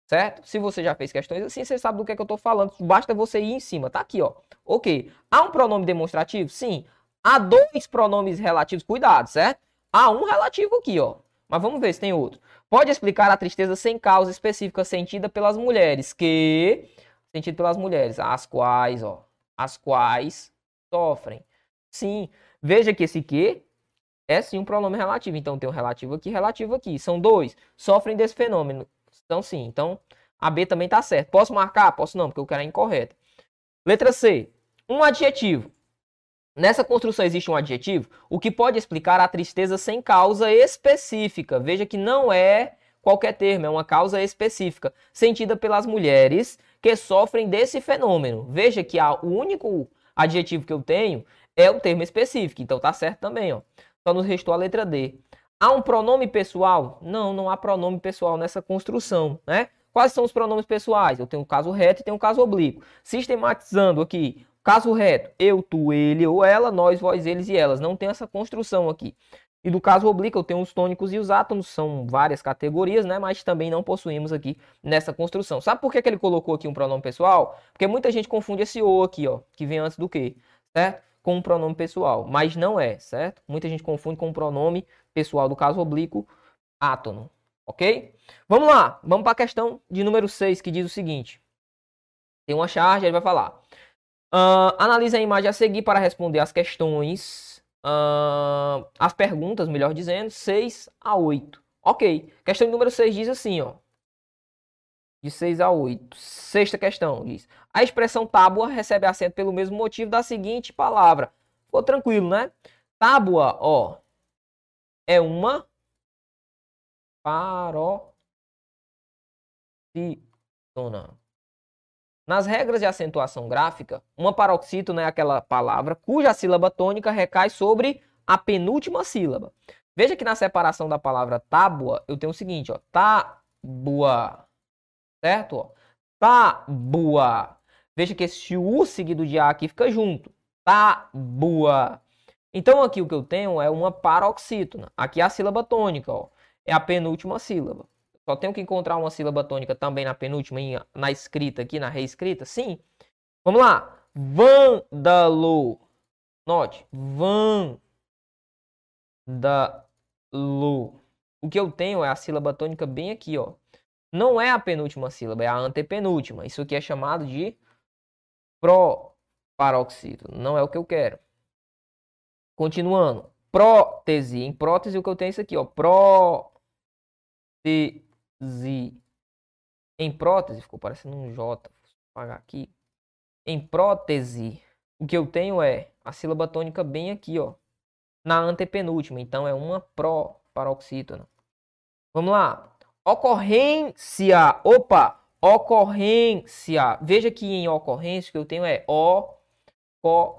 Certo? 0.07 0.45
Se 0.45 0.59
você 0.59 0.83
já 0.83 0.93
fez 0.93 1.11
questões 1.11 1.43
assim, 1.43 1.65
você 1.65 1.77
sabe 1.79 1.97
do 1.97 2.05
que, 2.05 2.11
é 2.11 2.15
que 2.15 2.21
eu 2.21 2.25
estou 2.25 2.37
falando. 2.37 2.73
Basta 2.79 3.13
você 3.13 3.39
ir 3.39 3.53
em 3.53 3.59
cima. 3.59 3.89
Tá 3.89 3.99
aqui, 4.01 4.21
ó. 4.21 4.33
Ok. 4.63 5.11
Há 5.31 5.41
um 5.41 5.51
pronome 5.51 5.85
demonstrativo? 5.85 6.49
Sim. 6.49 6.85
Há 7.23 7.39
dois 7.39 7.87
pronomes 7.87 8.37
relativos. 8.37 8.83
Cuidado, 8.83 9.27
certo? 9.27 9.59
Há 9.91 10.11
um 10.11 10.25
relativo 10.25 10.75
aqui, 10.75 10.99
ó. 10.99 11.15
Mas 11.47 11.61
vamos 11.61 11.79
ver 11.79 11.93
se 11.93 11.99
tem 11.99 12.13
outro. 12.13 12.39
Pode 12.69 12.91
explicar 12.91 13.31
a 13.31 13.37
tristeza 13.37 13.75
sem 13.75 13.97
causa 13.97 14.29
específica 14.29 14.83
sentida 14.83 15.27
pelas 15.27 15.57
mulheres 15.57 16.13
que 16.13 16.87
sentido 17.35 17.57
pelas 17.57 17.75
mulheres, 17.75 18.17
as 18.17 18.45
quais, 18.45 19.03
ó, 19.03 19.27
as 19.57 19.75
quais 19.77 20.51
sofrem. 20.89 21.43
Sim, 21.91 22.29
veja 22.61 22.93
que 22.93 23.03
esse 23.03 23.21
que 23.21 23.64
é 24.27 24.41
sim 24.41 24.57
um 24.57 24.65
pronome 24.65 24.97
relativo. 24.97 25.37
Então 25.37 25.57
tem 25.57 25.69
um 25.69 25.73
relativo 25.73 26.13
aqui, 26.15 26.29
relativo 26.29 26.75
aqui. 26.75 26.97
São 26.99 27.19
dois. 27.19 27.55
Sofrem 27.75 28.15
desse 28.15 28.35
fenômeno. 28.35 28.87
Então 29.25 29.41
sim. 29.41 29.65
Então 29.65 29.99
a 30.39 30.49
B 30.49 30.65
também 30.65 30.85
está 30.85 31.01
certo. 31.01 31.29
Posso 31.29 31.53
marcar? 31.53 31.91
Posso 31.93 32.17
não, 32.17 32.29
porque 32.29 32.39
eu 32.39 32.45
quero 32.45 32.61
é 32.61 32.65
incorreto. 32.65 33.15
Letra 33.85 34.11
C. 34.11 34.49
Um 34.89 35.03
adjetivo. 35.03 35.71
Nessa 36.55 36.85
construção 36.85 37.25
existe 37.25 37.51
um 37.51 37.55
adjetivo, 37.55 38.09
o 38.29 38.39
que 38.39 38.49
pode 38.49 38.77
explicar 38.77 39.19
a 39.19 39.27
tristeza 39.27 39.77
sem 39.77 40.01
causa 40.01 40.49
específica. 40.53 41.59
Veja 41.59 41.85
que 41.85 41.97
não 41.97 42.31
é 42.31 42.77
qualquer 43.01 43.33
termo, 43.33 43.65
é 43.65 43.69
uma 43.69 43.83
causa 43.83 44.23
específica, 44.23 44.93
sentida 45.11 45.57
pelas 45.57 45.85
mulheres 45.85 46.57
que 46.81 46.95
sofrem 46.95 47.49
desse 47.49 47.81
fenômeno. 47.81 48.47
Veja 48.49 48.85
que 48.85 48.97
o 49.21 49.27
único 49.27 49.89
adjetivo 50.15 50.65
que 50.65 50.71
eu 50.71 50.81
tenho 50.81 51.25
é 51.57 51.69
o 51.69 51.79
termo 51.79 52.01
específico, 52.01 52.61
então 52.61 52.79
tá 52.79 52.93
certo 52.93 53.19
também, 53.19 53.51
ó. 53.51 53.61
Só 54.07 54.13
nos 54.13 54.25
restou 54.25 54.53
a 54.53 54.57
letra 54.57 54.85
D. 54.85 55.15
Há 55.59 55.71
um 55.71 55.81
pronome 55.81 56.27
pessoal? 56.27 56.99
Não, 57.01 57.33
não 57.33 57.49
há 57.49 57.57
pronome 57.57 57.99
pessoal 57.99 58.37
nessa 58.37 58.61
construção, 58.61 59.39
né? 59.47 59.69
Quais 59.91 60.11
são 60.11 60.23
os 60.23 60.31
pronomes 60.31 60.65
pessoais? 60.65 61.19
Eu 61.19 61.25
tenho 61.25 61.41
o 61.41 61.45
caso 61.45 61.71
reto 61.71 62.01
e 62.01 62.03
tenho 62.03 62.15
o 62.15 62.19
caso 62.19 62.39
oblíquo. 62.39 62.83
Sistematizando 63.03 64.01
aqui, 64.01 64.45
caso 64.63 64.93
reto, 64.93 65.31
eu, 65.39 65.63
tu, 65.63 65.91
ele 65.91 66.27
ou 66.27 66.43
ela, 66.43 66.71
nós, 66.71 66.99
vós, 66.99 67.25
eles 67.25 67.49
e 67.49 67.57
elas. 67.57 67.79
Não 67.79 67.95
tem 67.95 68.07
essa 68.07 68.27
construção 68.27 68.89
aqui. 68.89 69.15
E 69.63 69.71
do 69.71 69.81
caso 69.81 70.07
oblíquo, 70.07 70.37
eu 70.37 70.43
tenho 70.43 70.61
os 70.61 70.71
tônicos 70.71 71.11
e 71.11 71.17
os 71.17 71.31
átomos, 71.31 71.67
são 71.67 72.05
várias 72.05 72.43
categorias, 72.43 73.05
né? 73.05 73.17
Mas 73.17 73.43
também 73.43 73.71
não 73.71 73.81
possuímos 73.81 74.31
aqui 74.31 74.55
nessa 74.83 75.11
construção. 75.13 75.59
Sabe 75.59 75.81
por 75.81 75.91
que, 75.91 75.99
que 75.99 76.07
ele 76.07 76.19
colocou 76.19 76.53
aqui 76.53 76.67
um 76.67 76.73
pronome 76.73 77.01
pessoal? 77.01 77.57
Porque 77.73 77.87
muita 77.87 78.11
gente 78.11 78.27
confunde 78.27 78.61
esse 78.61 78.83
o 78.83 79.01
aqui, 79.01 79.27
ó, 79.27 79.39
que 79.53 79.65
vem 79.65 79.79
antes 79.79 79.97
do 79.97 80.07
que, 80.07 80.37
certo? 80.75 81.01
Com 81.25 81.35
um 81.35 81.41
pronome 81.41 81.73
pessoal, 81.73 82.23
mas 82.23 82.55
não 82.55 82.79
é, 82.79 82.99
certo? 82.99 83.41
Muita 83.47 83.67
gente 83.67 83.81
confunde 83.81 84.15
com 84.17 84.29
o 84.29 84.33
pronome 84.33 84.85
pessoal 85.11 85.49
do 85.49 85.55
caso 85.55 85.79
oblíquo 85.79 86.27
átono, 86.79 87.31
ok? 87.65 88.13
Vamos 88.47 88.67
lá, 88.69 88.99
vamos 89.03 89.23
para 89.23 89.31
a 89.31 89.35
questão 89.35 89.81
de 89.89 90.03
número 90.03 90.29
6, 90.29 90.61
que 90.61 90.69
diz 90.69 90.85
o 90.85 90.89
seguinte. 90.89 91.41
Tem 92.47 92.55
uma 92.55 92.67
charge, 92.67 93.07
ele 93.07 93.11
vai 93.11 93.21
falar. 93.21 93.59
Uh, 94.31 94.69
analise 94.77 95.17
a 95.17 95.19
imagem 95.19 95.49
a 95.49 95.53
seguir 95.53 95.81
para 95.81 95.97
responder 95.97 96.37
as 96.37 96.51
questões, 96.51 97.63
uh, 97.83 98.85
as 98.99 99.13
perguntas, 99.13 99.67
melhor 99.67 99.95
dizendo, 99.95 100.29
6 100.29 100.89
a 101.01 101.15
8. 101.15 101.59
Ok, 101.83 102.31
questão 102.45 102.69
número 102.69 102.91
6 102.91 103.15
diz 103.15 103.29
assim, 103.29 103.61
ó 103.61 103.73
de 105.25 105.31
6 105.31 105.59
a 105.59 105.71
8. 105.71 106.15
Sexta 106.15 106.77
questão 106.77 107.25
diz: 107.25 107.49
A 107.73 107.81
expressão 107.81 108.27
tábua 108.27 108.67
recebe 108.67 109.07
acento 109.07 109.33
pelo 109.33 109.51
mesmo 109.51 109.75
motivo 109.75 110.11
da 110.11 110.21
seguinte 110.21 110.71
palavra. 110.71 111.33
Ficou 111.65 111.81
tranquilo, 111.81 112.29
né? 112.29 112.51
Tábua, 112.99 113.57
ó, 113.59 113.97
é 115.07 115.19
uma 115.19 115.67
paroxítona. 117.23 118.15
Nas 122.27 122.45
regras 122.45 122.79
de 122.79 122.85
acentuação 122.85 123.49
gráfica, 123.49 124.03
uma 124.15 124.33
paroxítona 124.33 125.01
é 125.01 125.05
aquela 125.05 125.41
palavra 125.41 125.95
cuja 125.95 126.33
sílaba 126.33 126.69
tônica 126.69 127.11
recai 127.11 127.49
sobre 127.49 128.01
a 128.27 128.37
penúltima 128.37 129.03
sílaba. 129.03 129.51
Veja 129.95 130.15
que 130.15 130.25
na 130.25 130.35
separação 130.35 130.87
da 130.89 130.99
palavra 130.99 131.39
tábua, 131.39 132.03
eu 132.07 132.17
tenho 132.17 132.31
o 132.31 132.33
seguinte, 132.33 132.71
ó, 132.71 132.79
tábua 132.91 134.44
certo? 135.25 135.71
Tábua. 136.19 137.57
Veja 137.95 138.13
que 138.13 138.25
esse 138.25 138.55
U 138.55 138.85
seguido 138.85 139.25
de 139.25 139.39
A 139.39 139.49
aqui 139.49 139.67
fica 139.67 139.89
junto. 139.89 140.31
Tábua. 140.63 141.99
Então 142.53 142.83
aqui 142.83 143.01
o 143.01 143.07
que 143.07 143.13
eu 143.15 143.23
tenho 143.23 143.59
é 143.59 143.69
uma 143.69 143.91
paroxítona. 143.91 144.91
Aqui 144.95 145.21
é 145.21 145.23
a 145.23 145.29
sílaba 145.29 145.63
tônica, 145.63 146.11
ó. 146.11 146.29
É 146.63 146.73
a 146.73 146.79
penúltima 146.79 147.39
sílaba. 147.39 147.87
Só 148.23 148.35
tenho 148.35 148.53
que 148.53 148.61
encontrar 148.61 148.97
uma 148.97 149.09
sílaba 149.09 149.43
tônica 149.43 149.73
também 149.75 150.05
na 150.05 150.13
penúltima, 150.13 150.59
na 150.93 151.11
escrita 151.11 151.63
aqui, 151.63 151.79
na 151.79 151.89
reescrita? 151.89 152.45
Sim. 152.45 152.79
Vamos 153.43 153.61
lá. 153.61 153.99
Vândalo. 154.13 155.79
Note. 156.47 156.85
Vândalo. 156.91 157.79
O 161.41 161.49
que 161.49 161.59
eu 161.59 161.71
tenho 161.71 162.03
é 162.03 162.09
a 162.09 162.15
sílaba 162.15 162.53
tônica 162.53 162.85
bem 162.85 163.11
aqui, 163.11 163.37
ó 163.37 163.53
não 164.15 164.39
é 164.39 164.49
a 164.49 164.59
penúltima 164.59 165.09
sílaba, 165.11 165.43
é 165.43 165.47
a 165.47 165.55
antepenúltima. 165.55 166.45
Isso 166.45 166.61
aqui 166.61 166.75
é 166.75 166.81
chamado 166.81 167.25
de 167.25 167.57
proparoxítono. 168.61 170.37
Não 170.37 170.57
é 170.57 170.63
o 170.63 170.69
que 170.69 170.77
eu 170.77 170.85
quero. 170.85 171.19
Continuando. 172.55 173.29
Prótese. 173.51 174.39
Em 174.41 174.53
prótese, 174.53 174.97
o 174.97 175.03
que 175.03 175.09
eu 175.09 175.15
tenho 175.15 175.27
é 175.27 175.29
isso 175.29 175.41
aqui, 175.41 175.57
ó. 175.57 175.65
Prótese. 175.65 176.51
Em 179.97 180.11
prótese, 180.17 180.61
ficou 180.61 180.79
parecendo 180.79 181.15
um 181.15 181.33
J. 181.33 181.69
apagar 182.11 182.37
aqui. 182.37 182.69
Em 183.45 183.65
prótese, 183.65 184.61
o 184.99 185.05
que 185.05 185.15
eu 185.17 185.27
tenho 185.27 185.61
é 185.61 185.91
a 186.03 186.11
sílaba 186.11 186.47
tônica 186.47 186.83
bem 186.83 187.11
aqui, 187.11 187.39
ó. 187.39 187.55
Na 188.25 188.39
antepenúltima. 188.39 189.21
Então, 189.21 189.47
é 189.47 189.53
uma 189.53 189.79
pró-paroxítona. 189.79 191.27
Vamos 192.13 192.31
lá. 192.31 192.74
Ocorrência. 193.05 194.59
Opa! 194.63 195.21
Ocorrência. 195.41 196.97
Veja 197.03 197.29
que 197.29 197.45
em 197.45 197.67
ocorrência 197.67 198.31
que 198.31 198.37
eu 198.37 198.45
tenho 198.45 198.65
é 198.65 198.83
ocorrência. 198.87 200.35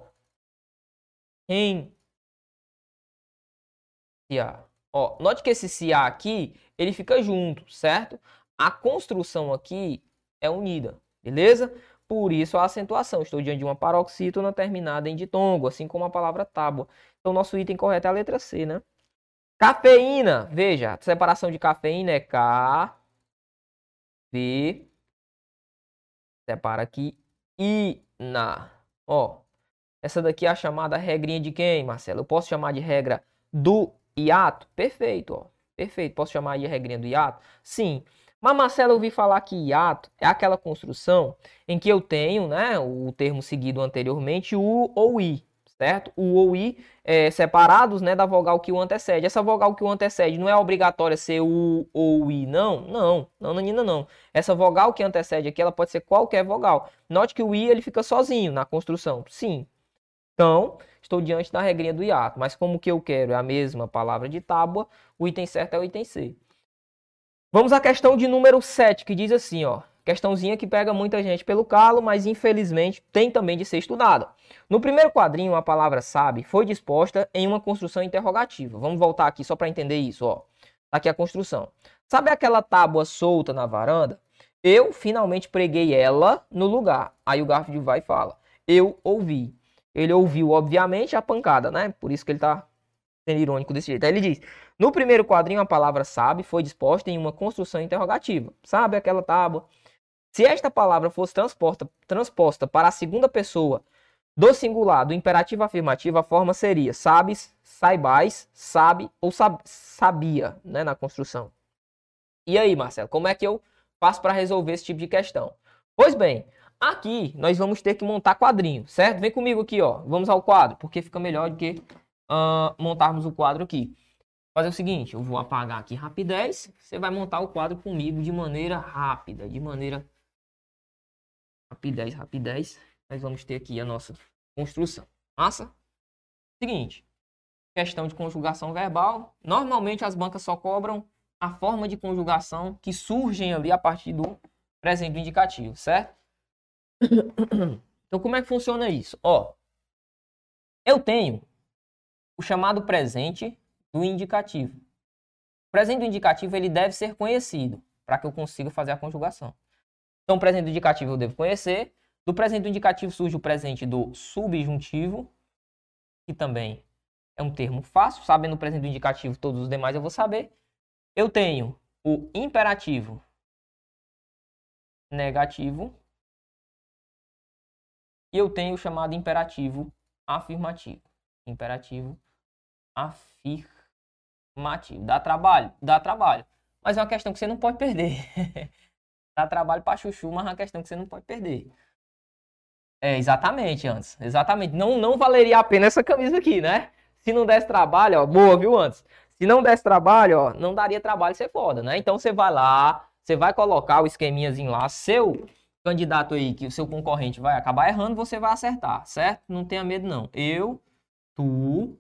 Ó, 4.92 5.16
note 5.20 5.42
que 5.42 5.50
esse 5.50 5.68
se 5.68 5.92
aqui, 5.92 6.58
ele 6.76 6.92
fica 6.92 7.22
junto, 7.22 7.70
certo? 7.72 8.18
A 8.58 8.70
construção 8.70 9.52
aqui 9.52 10.02
é 10.40 10.50
unida, 10.50 11.00
beleza? 11.22 11.72
Por 12.08 12.32
isso 12.32 12.58
a 12.58 12.64
acentuação. 12.64 13.22
Estou 13.22 13.40
diante 13.42 13.58
de 13.58 13.64
uma 13.64 13.76
paroxítona 13.76 14.52
terminada 14.52 15.08
em 15.08 15.16
ditongo, 15.16 15.68
assim 15.68 15.86
como 15.86 16.04
a 16.04 16.10
palavra 16.10 16.44
tábua. 16.44 16.88
Então, 17.20 17.32
nosso 17.32 17.56
item 17.58 17.76
correto 17.76 18.06
é 18.06 18.10
a 18.10 18.12
letra 18.12 18.38
C, 18.38 18.66
né? 18.66 18.82
Cafeína. 19.58 20.48
Veja, 20.52 20.94
a 20.94 20.98
separação 21.02 21.50
de 21.50 21.58
cafeína 21.58 22.12
é 22.12 22.20
K, 22.20 22.94
V, 24.32 24.86
separa 26.48 26.82
aqui, 26.82 27.16
INA. 27.58 28.70
Ó, 29.06 29.40
essa 30.02 30.20
daqui 30.22 30.46
é 30.46 30.50
a 30.50 30.54
chamada 30.54 30.96
regrinha 30.96 31.40
de 31.40 31.52
quem, 31.52 31.84
Marcelo? 31.84 32.20
Eu 32.20 32.24
posso 32.24 32.48
chamar 32.48 32.72
de 32.72 32.80
regra 32.80 33.22
do 33.52 33.92
hiato? 34.16 34.68
Perfeito, 34.76 35.34
ó. 35.34 35.46
Perfeito. 35.76 36.14
Posso 36.14 36.32
chamar 36.32 36.58
de 36.58 36.66
regrinha 36.66 36.98
do 36.98 37.06
hiato? 37.06 37.42
Sim. 37.62 38.02
Mas, 38.40 38.56
Marcelo, 38.56 38.92
eu 38.92 38.94
ouvi 38.96 39.10
falar 39.10 39.40
que 39.40 39.56
hiato 39.56 40.10
é 40.18 40.26
aquela 40.26 40.56
construção 40.58 41.36
em 41.66 41.78
que 41.78 41.88
eu 41.88 42.00
tenho, 42.00 42.48
né, 42.48 42.78
o 42.78 43.12
termo 43.12 43.42
seguido 43.42 43.80
anteriormente, 43.80 44.54
o 44.56 44.92
ou 44.94 45.20
i 45.20 45.44
certo? 45.78 46.12
O 46.16 46.34
ou 46.34 46.56
i 46.56 46.78
é, 47.04 47.30
separados 47.30 48.00
né, 48.02 48.14
da 48.14 48.26
vogal 48.26 48.58
que 48.60 48.72
o 48.72 48.80
antecede. 48.80 49.26
Essa 49.26 49.42
vogal 49.42 49.74
que 49.74 49.84
o 49.84 49.88
antecede 49.88 50.38
não 50.38 50.48
é 50.48 50.56
obrigatória 50.56 51.16
ser 51.16 51.40
o 51.40 51.86
ou 51.92 52.30
i, 52.30 52.46
não? 52.46 52.80
Não, 52.82 53.28
não, 53.40 53.54
Nanina, 53.54 53.84
não. 53.84 54.06
Essa 54.32 54.54
vogal 54.54 54.92
que 54.92 55.02
antecede 55.02 55.48
aqui, 55.48 55.60
ela 55.62 55.72
pode 55.72 55.90
ser 55.90 56.00
qualquer 56.00 56.44
vogal. 56.44 56.90
Note 57.08 57.34
que 57.34 57.42
o 57.42 57.54
i 57.54 57.68
ele 57.68 57.82
fica 57.82 58.02
sozinho 58.02 58.52
na 58.52 58.64
construção. 58.64 59.24
Sim. 59.28 59.66
Então, 60.34 60.78
estou 61.02 61.20
diante 61.20 61.52
da 61.52 61.60
regrinha 61.60 61.94
do 61.94 62.02
hiato. 62.02 62.38
Mas 62.38 62.56
como 62.56 62.78
que 62.78 62.90
eu 62.90 63.00
quero 63.00 63.32
é 63.32 63.34
a 63.36 63.42
mesma 63.42 63.88
palavra 63.88 64.28
de 64.28 64.40
tábua, 64.40 64.88
o 65.18 65.28
item 65.28 65.46
certo 65.46 65.74
é 65.74 65.78
o 65.78 65.84
item 65.84 66.04
C. 66.04 66.34
Vamos 67.52 67.72
à 67.72 67.80
questão 67.80 68.16
de 68.16 68.28
número 68.28 68.60
7, 68.60 69.04
que 69.04 69.14
diz 69.14 69.32
assim, 69.32 69.64
ó. 69.64 69.82
Questãozinha 70.06 70.56
que 70.56 70.68
pega 70.68 70.94
muita 70.94 71.20
gente 71.20 71.44
pelo 71.44 71.64
calo, 71.64 72.00
mas 72.00 72.26
infelizmente 72.26 73.02
tem 73.10 73.28
também 73.28 73.58
de 73.58 73.64
ser 73.64 73.78
estudada. 73.78 74.28
No 74.70 74.80
primeiro 74.80 75.10
quadrinho, 75.10 75.56
a 75.56 75.60
palavra 75.60 76.00
sabe 76.00 76.44
foi 76.44 76.64
disposta 76.64 77.28
em 77.34 77.44
uma 77.44 77.58
construção 77.58 78.04
interrogativa. 78.04 78.78
Vamos 78.78 79.00
voltar 79.00 79.26
aqui 79.26 79.42
só 79.42 79.56
para 79.56 79.68
entender 79.68 79.96
isso, 79.96 80.24
ó. 80.24 80.42
Tá 80.88 80.98
aqui 80.98 81.08
a 81.08 81.14
construção. 81.14 81.66
Sabe 82.06 82.30
aquela 82.30 82.62
tábua 82.62 83.04
solta 83.04 83.52
na 83.52 83.66
varanda? 83.66 84.20
Eu 84.62 84.92
finalmente 84.92 85.48
preguei 85.48 85.92
ela 85.92 86.46
no 86.52 86.66
lugar. 86.66 87.12
Aí 87.26 87.42
o 87.42 87.46
Garfield 87.46 87.84
vai 87.84 87.98
e 87.98 88.02
fala: 88.02 88.38
Eu 88.64 89.00
ouvi. 89.02 89.56
Ele 89.92 90.12
ouviu, 90.12 90.52
obviamente, 90.52 91.16
a 91.16 91.22
pancada, 91.22 91.68
né? 91.72 91.92
Por 91.98 92.12
isso 92.12 92.24
que 92.24 92.30
ele 92.30 92.38
tá 92.38 92.64
sendo 93.28 93.40
irônico 93.40 93.72
desse 93.72 93.88
jeito. 93.88 94.04
Aí 94.04 94.10
ele 94.10 94.20
diz: 94.20 94.40
No 94.78 94.92
primeiro 94.92 95.24
quadrinho, 95.24 95.60
a 95.60 95.66
palavra 95.66 96.04
sabe 96.04 96.44
foi 96.44 96.62
disposta 96.62 97.10
em 97.10 97.18
uma 97.18 97.32
construção 97.32 97.80
interrogativa. 97.80 98.52
Sabe 98.62 98.96
aquela 98.96 99.20
tábua? 99.20 99.66
Se 100.36 100.44
esta 100.44 100.70
palavra 100.70 101.08
fosse 101.08 101.32
transposta, 101.32 101.88
transposta 102.06 102.66
para 102.66 102.88
a 102.88 102.90
segunda 102.90 103.26
pessoa 103.26 103.82
do 104.36 104.52
singular 104.52 105.06
do 105.06 105.14
imperativo 105.14 105.62
afirmativo, 105.62 106.18
a 106.18 106.22
forma 106.22 106.52
seria 106.52 106.92
sabes, 106.92 107.56
saibais, 107.62 108.46
sabe 108.52 109.10
ou 109.18 109.32
sab 109.32 109.58
sabia, 109.64 110.60
né, 110.62 110.84
na 110.84 110.94
construção. 110.94 111.50
E 112.46 112.58
aí, 112.58 112.76
Marcelo, 112.76 113.08
como 113.08 113.26
é 113.26 113.34
que 113.34 113.46
eu 113.46 113.62
faço 113.98 114.20
para 114.20 114.34
resolver 114.34 114.72
esse 114.72 114.84
tipo 114.84 115.00
de 115.00 115.06
questão? 115.06 115.54
Pois 115.96 116.14
bem, 116.14 116.44
aqui 116.78 117.32
nós 117.38 117.56
vamos 117.56 117.80
ter 117.80 117.94
que 117.94 118.04
montar 118.04 118.34
quadrinho, 118.34 118.86
certo? 118.86 119.20
Vem 119.20 119.30
comigo 119.30 119.62
aqui, 119.62 119.80
ó. 119.80 120.02
Vamos 120.02 120.28
ao 120.28 120.42
quadro, 120.42 120.76
porque 120.76 121.00
fica 121.00 121.18
melhor 121.18 121.48
do 121.48 121.56
que 121.56 121.82
uh, 122.30 122.76
montarmos 122.78 123.24
o 123.24 123.32
quadro 123.32 123.64
aqui. 123.64 123.96
Fazer 124.52 124.68
o 124.68 124.72
seguinte, 124.72 125.14
eu 125.14 125.22
vou 125.22 125.38
apagar 125.38 125.78
aqui 125.78 125.94
rapidez, 125.94 126.70
você 126.78 126.98
vai 126.98 127.08
montar 127.10 127.40
o 127.40 127.48
quadro 127.48 127.78
comigo 127.78 128.20
de 128.20 128.30
maneira 128.30 128.76
rápida, 128.76 129.48
de 129.48 129.58
maneira 129.58 130.04
rapidez, 131.70 132.14
rapidez, 132.14 132.80
nós 133.08 133.22
vamos 133.22 133.44
ter 133.44 133.56
aqui 133.56 133.80
a 133.80 133.84
nossa 133.84 134.14
construção. 134.56 135.06
Massa? 135.38 135.72
Seguinte, 136.62 137.06
questão 137.74 138.08
de 138.08 138.14
conjugação 138.14 138.72
verbal. 138.72 139.36
Normalmente 139.44 140.04
as 140.04 140.14
bancas 140.14 140.42
só 140.42 140.56
cobram 140.56 141.06
a 141.40 141.54
forma 141.54 141.86
de 141.86 141.96
conjugação 141.96 142.74
que 142.80 142.92
surgem 142.92 143.52
ali 143.52 143.70
a 143.70 143.78
partir 143.78 144.12
do 144.12 144.38
presente 144.80 145.18
indicativo, 145.18 145.76
certo? 145.76 146.16
Então 148.08 148.20
como 148.20 148.36
é 148.36 148.40
que 148.40 148.48
funciona 148.48 148.88
isso? 148.88 149.18
Ó, 149.22 149.52
eu 150.84 151.00
tenho 151.00 151.42
o 152.38 152.42
chamado 152.42 152.82
presente 152.86 153.58
do 153.92 154.04
indicativo. 154.04 154.76
O 154.76 155.70
presente 155.72 155.98
do 155.98 156.04
indicativo 156.06 156.56
ele 156.56 156.68
deve 156.68 156.92
ser 156.92 157.14
conhecido 157.16 157.82
para 158.06 158.16
que 158.16 158.26
eu 158.26 158.32
consiga 158.32 158.70
fazer 158.70 158.92
a 158.92 158.96
conjugação. 158.96 159.52
Então, 160.26 160.36
o 160.36 160.40
presente 160.40 160.64
do 160.64 160.70
indicativo 160.70 161.12
eu 161.12 161.16
devo 161.16 161.36
conhecer. 161.36 161.94
Do 162.26 162.34
presente 162.34 162.64
do 162.64 162.68
indicativo 162.68 163.12
surge 163.12 163.36
o 163.36 163.40
presente 163.40 163.86
do 163.86 164.12
subjuntivo, 164.12 165.32
que 166.26 166.34
também 166.34 166.84
é 167.36 167.44
um 167.44 167.54
termo 167.54 167.80
fácil. 167.80 168.24
Sabendo 168.24 168.56
o 168.56 168.58
presente 168.58 168.82
do 168.82 168.88
indicativo, 168.88 169.38
todos 169.38 169.62
os 169.62 169.68
demais 169.68 169.94
eu 169.94 170.00
vou 170.00 170.10
saber. 170.10 170.52
Eu 171.14 171.30
tenho 171.30 171.78
o 172.04 172.28
imperativo 172.34 173.22
negativo. 175.12 175.94
E 178.32 178.38
eu 178.38 178.50
tenho 178.50 178.74
o 178.74 178.78
chamado 178.78 179.14
imperativo 179.14 179.92
afirmativo. 180.26 181.02
Imperativo 181.46 182.18
afirmativo. 182.96 183.68
Dá 185.04 185.20
trabalho? 185.20 185.72
Dá 185.80 186.00
trabalho. 186.00 186.44
Mas 186.82 186.96
é 186.96 187.00
uma 187.00 187.08
questão 187.08 187.32
que 187.32 187.38
você 187.38 187.46
não 187.46 187.56
pode 187.56 187.78
perder. 187.78 188.28
Dá 189.36 189.46
trabalho 189.46 189.82
para 189.82 189.96
chuchu, 189.98 190.30
mas 190.32 190.46
é 190.46 190.48
uma 190.50 190.56
questão 190.56 190.82
que 190.82 190.88
você 190.88 190.96
não 190.96 191.06
pode 191.06 191.24
perder. 191.26 191.70
É, 193.00 193.18
exatamente, 193.18 193.86
antes. 193.86 194.18
Exatamente. 194.20 194.74
Não, 194.74 194.98
não 194.98 195.18
valeria 195.18 195.58
a 195.58 195.64
pena 195.64 195.86
essa 195.86 196.02
camisa 196.02 196.38
aqui, 196.38 196.60
né? 196.60 196.90
Se 197.18 197.32
não 197.32 197.44
desse 197.44 197.66
trabalho, 197.66 198.20
ó, 198.20 198.26
boa, 198.26 198.56
viu, 198.56 198.78
antes? 198.78 199.04
Se 199.38 199.46
não 199.46 199.62
desse 199.62 199.82
trabalho, 199.82 200.38
ó, 200.38 200.54
não 200.54 200.74
daria 200.74 201.00
trabalho 201.00 201.34
ser 201.34 201.50
foda, 201.50 201.82
né? 201.82 201.98
Então 201.98 202.18
você 202.18 202.32
vai 202.32 202.50
lá, 202.50 203.08
você 203.22 203.36
vai 203.36 203.52
colocar 203.52 204.02
o 204.02 204.06
esqueminhazinho 204.06 204.70
lá, 204.70 204.88
seu 204.88 205.46
candidato 205.84 206.34
aí, 206.34 206.54
que 206.54 206.66
o 206.66 206.70
seu 206.70 206.86
concorrente 206.86 207.40
vai 207.40 207.56
acabar 207.56 207.88
errando, 207.88 208.16
você 208.16 208.38
vai 208.40 208.52
acertar, 208.52 209.04
certo? 209.06 209.42
Não 209.48 209.64
tenha 209.64 209.84
medo, 209.84 210.06
não. 210.08 210.28
Eu, 210.32 210.82
tu, 211.34 211.98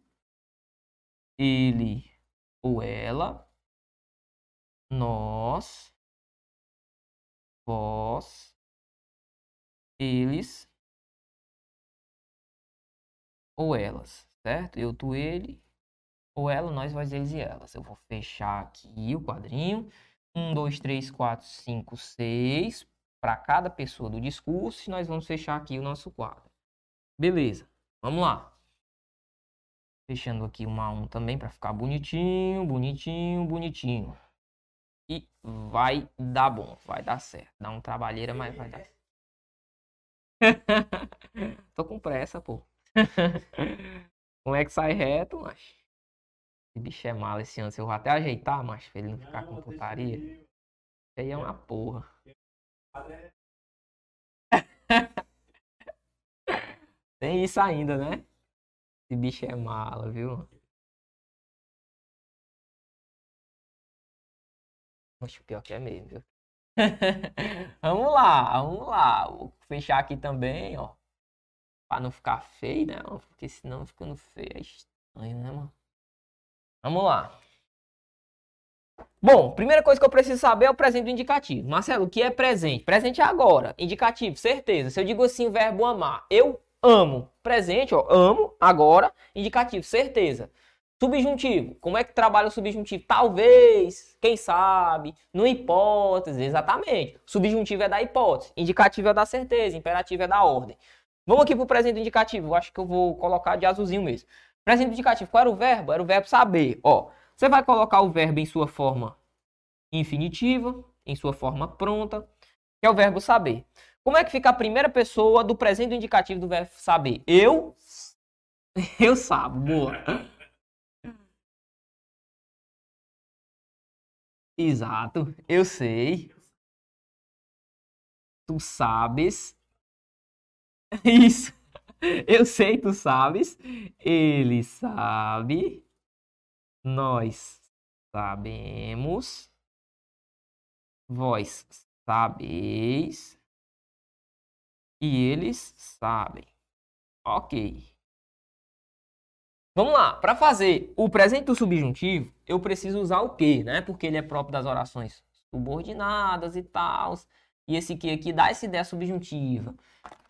ele 1.38 2.04
ou 2.62 2.82
ela, 2.82 3.46
nós, 4.90 5.92
vós, 7.66 8.56
eles 9.98 10.68
ou 13.56 13.74
elas, 13.74 14.28
certo? 14.42 14.78
Eu, 14.78 14.94
tu, 14.94 15.14
ele, 15.14 15.62
ou 16.34 16.50
ela, 16.50 16.70
nós, 16.70 16.92
vós, 16.92 17.12
eles 17.12 17.32
e 17.32 17.40
elas. 17.40 17.74
Eu 17.74 17.82
vou 17.82 17.96
fechar 18.08 18.60
aqui 18.62 19.16
o 19.16 19.22
quadrinho. 19.22 19.88
Um, 20.34 20.52
dois, 20.52 20.78
três, 20.78 21.10
quatro, 21.10 21.46
cinco, 21.46 21.96
seis. 21.96 22.86
Para 23.22 23.36
cada 23.36 23.70
pessoa 23.70 24.10
do 24.10 24.20
discurso. 24.20 24.88
E 24.88 24.90
nós 24.90 25.08
vamos 25.08 25.26
fechar 25.26 25.56
aqui 25.56 25.78
o 25.78 25.82
nosso 25.82 26.10
quadro. 26.10 26.44
Beleza. 27.18 27.66
Vamos 28.02 28.20
lá. 28.20 28.52
Fechando 30.08 30.44
aqui 30.44 30.66
uma 30.66 30.84
a 30.84 30.90
um 30.90 31.08
também 31.08 31.38
para 31.38 31.50
ficar 31.50 31.72
bonitinho, 31.72 32.64
bonitinho, 32.66 33.46
bonitinho. 33.46 34.16
E 35.08 35.26
vai 35.42 36.08
dar 36.16 36.48
bom, 36.50 36.78
vai 36.86 37.02
dar 37.02 37.18
certo. 37.18 37.52
Dá 37.60 37.70
um 37.70 37.80
trabalheira, 37.80 38.32
mas 38.34 38.54
vai 38.54 38.68
dar. 38.68 38.86
Tô 41.74 41.84
com 41.84 41.98
pressa, 41.98 42.40
pô. 42.40 42.62
Como 44.44 44.56
é 44.56 44.64
que 44.64 44.70
sai 44.72 44.92
reto, 44.92 45.40
mas 45.40 45.58
Esse 46.76 46.80
bicho 46.84 47.08
é 47.08 47.12
malo 47.12 47.40
esse 47.40 47.60
ano. 47.60 47.72
Eu 47.76 47.86
vou 47.86 47.92
até 47.94 48.10
ajeitar, 48.10 48.62
mas 48.62 48.86
pra 48.88 49.00
ele 49.00 49.08
não 49.08 49.18
ficar 49.18 49.42
com 49.46 49.60
putaria. 49.60 50.16
Isso 50.18 50.40
aí 51.18 51.30
é 51.30 51.36
uma 51.36 51.54
porra. 51.54 52.06
Tem 57.18 57.44
isso 57.44 57.60
ainda, 57.60 57.96
né? 57.98 58.24
Esse 59.10 59.20
bicho 59.20 59.46
é 59.46 59.54
malo, 59.56 60.12
viu? 60.12 60.48
Oxe, 65.20 65.42
pior 65.42 65.62
que 65.62 65.72
é 65.72 65.78
mesmo, 65.78 66.06
viu? 66.08 66.24
vamos 67.82 68.12
lá, 68.12 68.62
vamos 68.62 68.86
lá. 68.88 69.28
Vou 69.28 69.52
fechar 69.68 69.98
aqui 69.98 70.16
também, 70.16 70.76
ó. 70.78 70.94
Pra 71.88 72.00
não 72.00 72.10
ficar 72.10 72.40
feio, 72.42 72.86
né? 72.86 72.96
Porque 73.28 73.48
senão 73.48 73.86
ficando 73.86 74.16
feio 74.16 74.50
é 74.54 74.60
estranho, 74.60 75.38
né, 75.38 75.50
mano? 75.50 75.72
Vamos 76.82 77.04
lá. 77.04 77.38
Bom, 79.20 79.50
primeira 79.52 79.82
coisa 79.82 79.98
que 80.00 80.04
eu 80.06 80.10
preciso 80.10 80.38
saber 80.38 80.66
é 80.66 80.70
o 80.70 80.74
presente 80.74 81.10
indicativo. 81.10 81.68
Marcelo, 81.68 82.04
o 82.04 82.08
que 82.08 82.22
é 82.22 82.30
presente? 82.30 82.84
Presente 82.84 83.20
é 83.20 83.24
agora. 83.24 83.74
Indicativo, 83.78 84.36
certeza. 84.36 84.90
Se 84.90 85.00
eu 85.00 85.04
digo 85.04 85.24
assim 85.24 85.46
o 85.46 85.50
verbo 85.50 85.84
amar, 85.84 86.24
eu 86.30 86.60
amo. 86.82 87.28
Presente, 87.42 87.94
ó, 87.94 88.06
amo, 88.08 88.54
agora. 88.60 89.12
Indicativo, 89.34 89.82
certeza. 89.82 90.50
Subjuntivo, 90.98 91.74
como 91.74 91.98
é 91.98 92.04
que 92.04 92.14
trabalha 92.14 92.48
o 92.48 92.50
subjuntivo? 92.50 93.04
Talvez, 93.06 94.16
quem 94.18 94.34
sabe, 94.34 95.14
no 95.32 95.46
hipótese, 95.46 96.42
exatamente. 96.42 97.20
Subjuntivo 97.26 97.82
é 97.82 97.88
da 97.88 98.00
hipótese, 98.00 98.50
indicativo 98.56 99.08
é 99.08 99.14
da 99.14 99.26
certeza, 99.26 99.76
imperativo 99.76 100.22
é 100.22 100.26
da 100.26 100.42
ordem. 100.42 100.76
Vamos 101.26 101.42
aqui 101.42 101.54
para 101.54 101.64
o 101.64 101.66
presente 101.66 102.00
indicativo, 102.00 102.48
eu 102.48 102.54
acho 102.54 102.72
que 102.72 102.80
eu 102.80 102.86
vou 102.86 103.14
colocar 103.16 103.56
de 103.56 103.66
azulzinho 103.66 104.02
mesmo. 104.02 104.26
Presente 104.64 104.92
indicativo, 104.92 105.30
qual 105.30 105.42
era 105.42 105.50
o 105.50 105.54
verbo? 105.54 105.92
Era 105.92 106.02
o 106.02 106.06
verbo 106.06 106.26
saber. 106.28 106.80
Ó, 106.82 107.10
você 107.36 107.48
vai 107.48 107.62
colocar 107.62 108.00
o 108.00 108.10
verbo 108.10 108.40
em 108.40 108.46
sua 108.46 108.66
forma 108.66 109.18
infinitiva, 109.92 110.82
em 111.04 111.14
sua 111.14 111.34
forma 111.34 111.68
pronta, 111.68 112.26
que 112.80 112.86
é 112.86 112.90
o 112.90 112.94
verbo 112.94 113.20
saber. 113.20 113.66
Como 114.02 114.16
é 114.16 114.24
que 114.24 114.30
fica 114.30 114.48
a 114.48 114.52
primeira 114.52 114.88
pessoa 114.88 115.44
do 115.44 115.54
presente 115.54 115.94
indicativo 115.94 116.40
do 116.40 116.48
verbo 116.48 116.70
saber? 116.74 117.22
Eu, 117.26 117.76
eu 118.98 119.14
sabo, 119.14 119.60
boa. 119.60 119.92
Exato, 124.58 125.34
eu 125.48 125.64
sei. 125.64 126.30
Tu 128.46 128.58
sabes. 128.60 129.54
Isso. 131.04 131.52
Eu 132.26 132.44
sei, 132.44 132.78
tu 132.78 132.92
sabes. 132.92 133.58
Ele 133.98 134.62
sabe. 134.62 135.84
Nós 136.84 137.60
sabemos. 138.14 139.50
Vós 141.08 141.66
sabeis. 142.04 143.36
E 145.00 145.30
eles 145.32 145.72
sabem. 145.78 146.44
Ok. 147.24 147.95
Vamos 149.76 149.92
lá, 149.92 150.14
para 150.14 150.34
fazer 150.34 150.90
o 150.96 151.06
presente 151.06 151.44
do 151.44 151.54
subjuntivo, 151.54 152.32
eu 152.46 152.58
preciso 152.58 152.98
usar 152.98 153.20
o 153.20 153.36
que, 153.36 153.62
né? 153.62 153.82
Porque 153.82 154.06
ele 154.06 154.16
é 154.16 154.22
próprio 154.22 154.54
das 154.54 154.64
orações 154.64 155.22
subordinadas 155.50 156.56
e 156.56 156.62
tal. 156.62 157.14
E 157.68 157.76
esse 157.76 157.94
que 157.94 158.10
aqui 158.10 158.32
dá 158.32 158.48
essa 158.48 158.64
ideia 158.64 158.82
subjuntiva. 158.84 159.74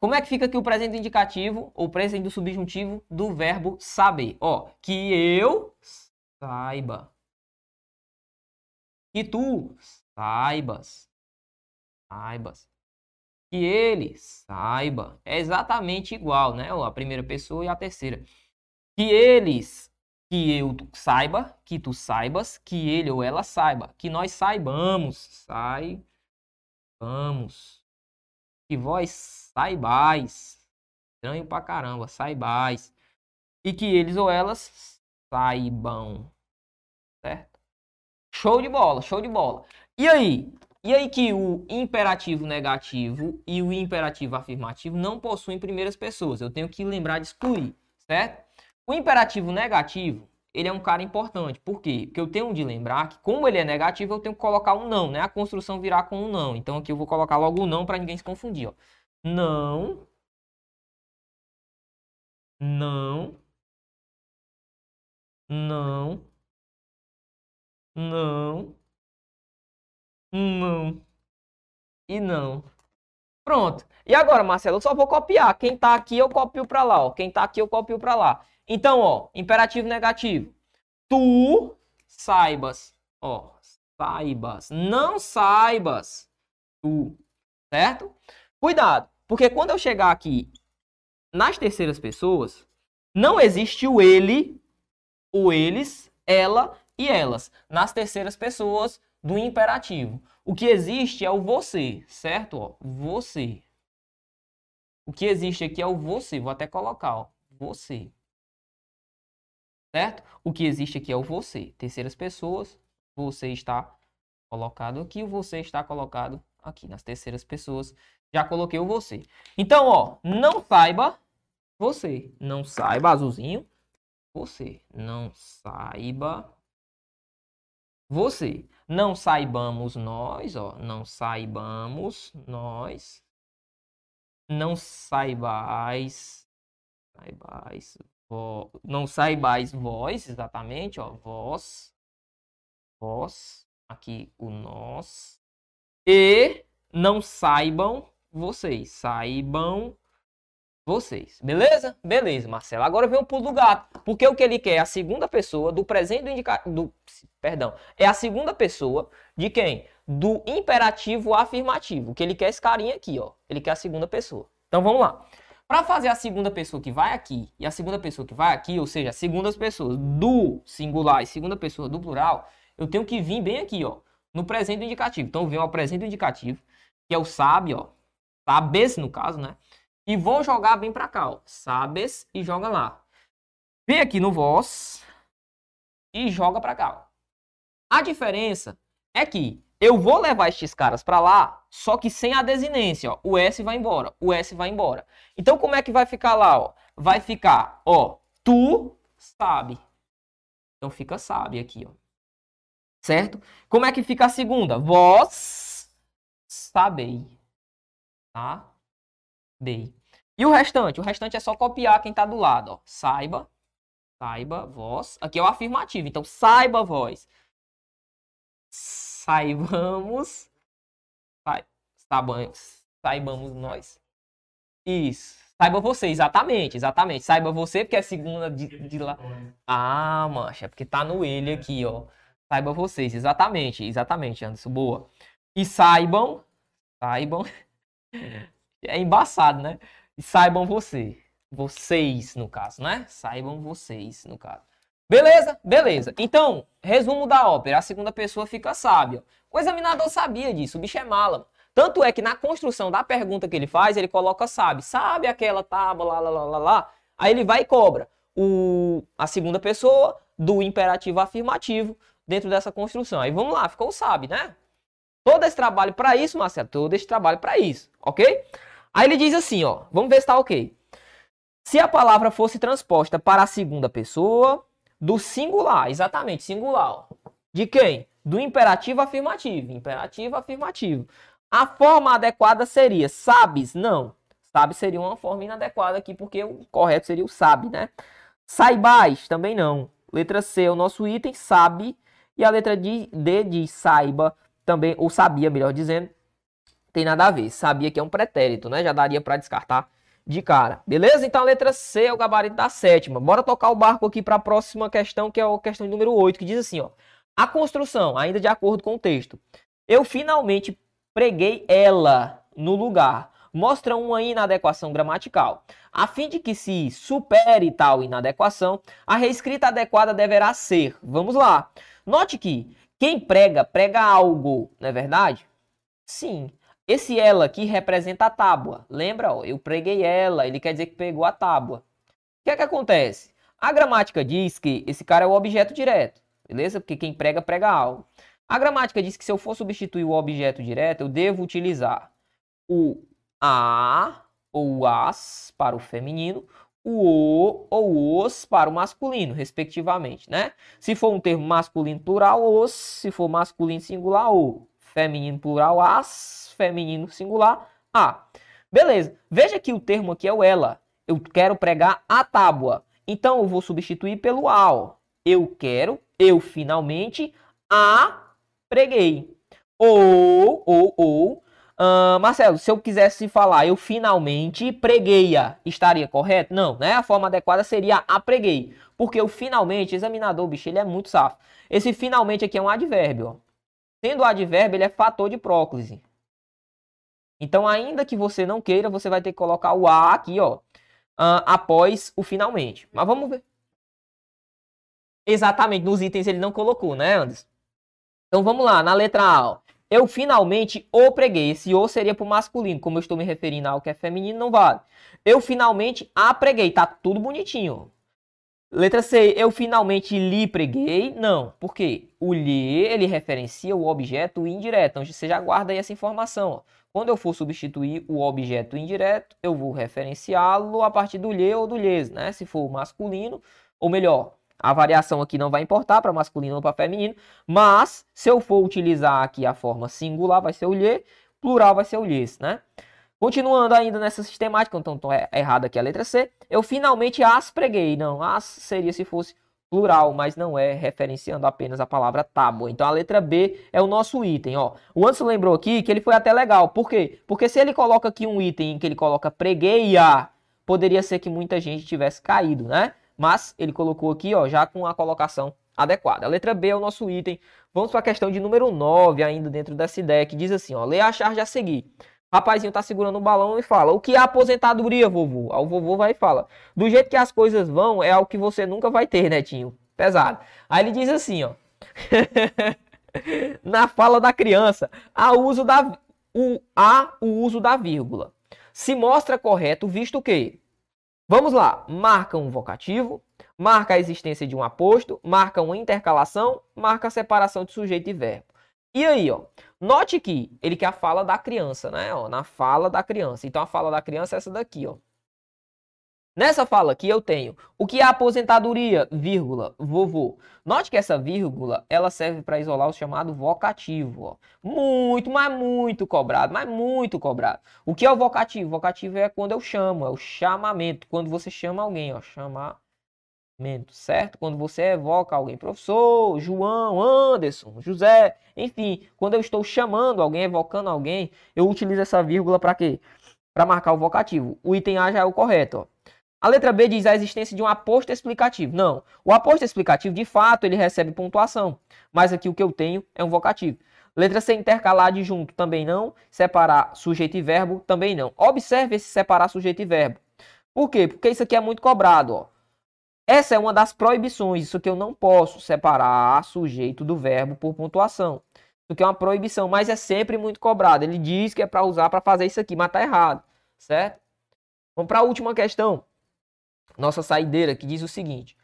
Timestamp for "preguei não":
410.46-411.52, 437.50-438.22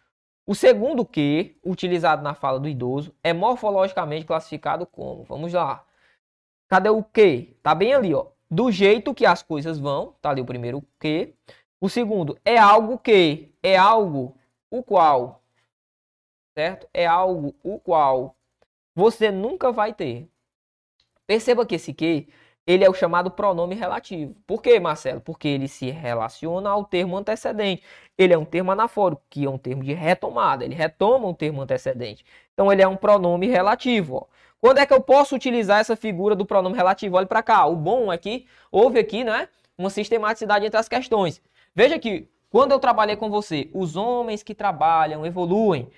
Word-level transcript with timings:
o 0.47 0.55
segundo 0.55 1.05
que, 1.05 1.57
utilizado 1.65 2.23
na 2.23 2.35
fala 2.35 2.59
do 2.59 2.69
idoso, 2.69 3.15
é 3.23 3.33
morfologicamente 3.33 4.25
classificado 4.25 4.87
como. 4.87 5.25
Vamos 5.25 5.53
lá. 5.53 5.85
Cadê 6.69 6.89
o 6.89 7.03
que? 7.03 7.57
Tá 7.63 7.75
bem 7.75 7.93
ali, 7.93 8.15
ó. 8.15 8.27
Do 8.51 8.71
jeito 8.71 9.15
que 9.15 9.25
as 9.25 9.43
coisas 9.43 9.79
vão, 9.79 10.15
tá 10.21 10.31
ali 10.31 10.41
o 10.41 10.47
primeiro 10.47 10.83
que. 10.99 11.35
O 11.81 11.89
segundo 11.89 12.39
é 12.45 12.57
algo 12.57 12.99
que, 12.99 13.53
é 13.63 13.77
algo 13.77 14.37
o 14.73 14.83
qual, 14.83 15.43
certo? 16.55 16.89
É 16.95 17.07
algo 17.07 17.55
o 17.63 17.79
qual 17.79 18.35
você 18.95 19.31
nunca 19.31 19.71
vai 19.71 19.93
ter. 19.93 20.29
Perceba 21.27 21.67
que 21.67 21.75
esse 21.75 21.93
que 21.93 22.29
ele 22.67 22.85
é 22.85 22.89
o 22.89 22.95
chamado 22.95 23.31
pronome 23.31 23.75
relativo. 23.75 24.35
Por 24.47 24.63
quê, 24.63 24.81
Marcelo? 24.81 25.21
Porque 25.21 25.49
ele 25.49 25.69
se 25.69 25.91
relaciona 25.91 26.71
ao 26.71 26.85
termo 26.85 27.17
antecedente. 27.17 27.83
Ele 28.17 28.33
é 28.33 28.39
um 28.39 28.45
termo 28.45 28.71
anafórico, 28.71 29.23
que 29.29 29.45
é 29.45 29.51
um 29.51 29.59
termo 29.59 29.83
de 29.83 29.93
retomada. 29.93 30.65
Ele 30.65 30.75
retoma 30.75 31.29
um 31.29 31.35
termo 31.35 31.61
antecedente. 31.61 32.25
Então, 32.55 32.73
ele 32.73 32.81
é 32.83 32.89
um 32.89 32.97
pronome 32.97 33.49
relativo. 33.49 34.17
Ó. 34.17 34.27
Quando 34.61 34.79
é 34.79 34.87
que 34.87 34.93
eu 34.95 35.01
posso 35.01 35.35
utilizar 35.35 35.81
essa 35.81 35.97
figura 35.97 36.37
do 36.37 36.47
pronome 36.47 36.77
relativo? 36.77 37.17
Olha 37.17 37.27
para 37.27 37.43
cá. 37.43 37.67
O 37.67 37.77
bom 37.77 38.13
é 38.13 38.17
que 38.17 38.47
houve 38.71 38.99
aqui 38.99 39.25
né, 39.25 39.49
uma 39.77 39.91
sistematicidade 39.91 40.65
entre 40.65 40.79
as 40.79 40.89
questões. 40.89 41.43
Veja 41.75 41.99
que, 41.99 42.29
quando 42.53 42.73
eu 42.73 42.79
trabalhei 42.79 43.17
com 43.17 43.31
você, 43.31 43.71
os 43.73 43.97
homens 43.97 44.43
que 44.43 44.55
trabalham 44.55 45.25
evoluem 45.25 45.91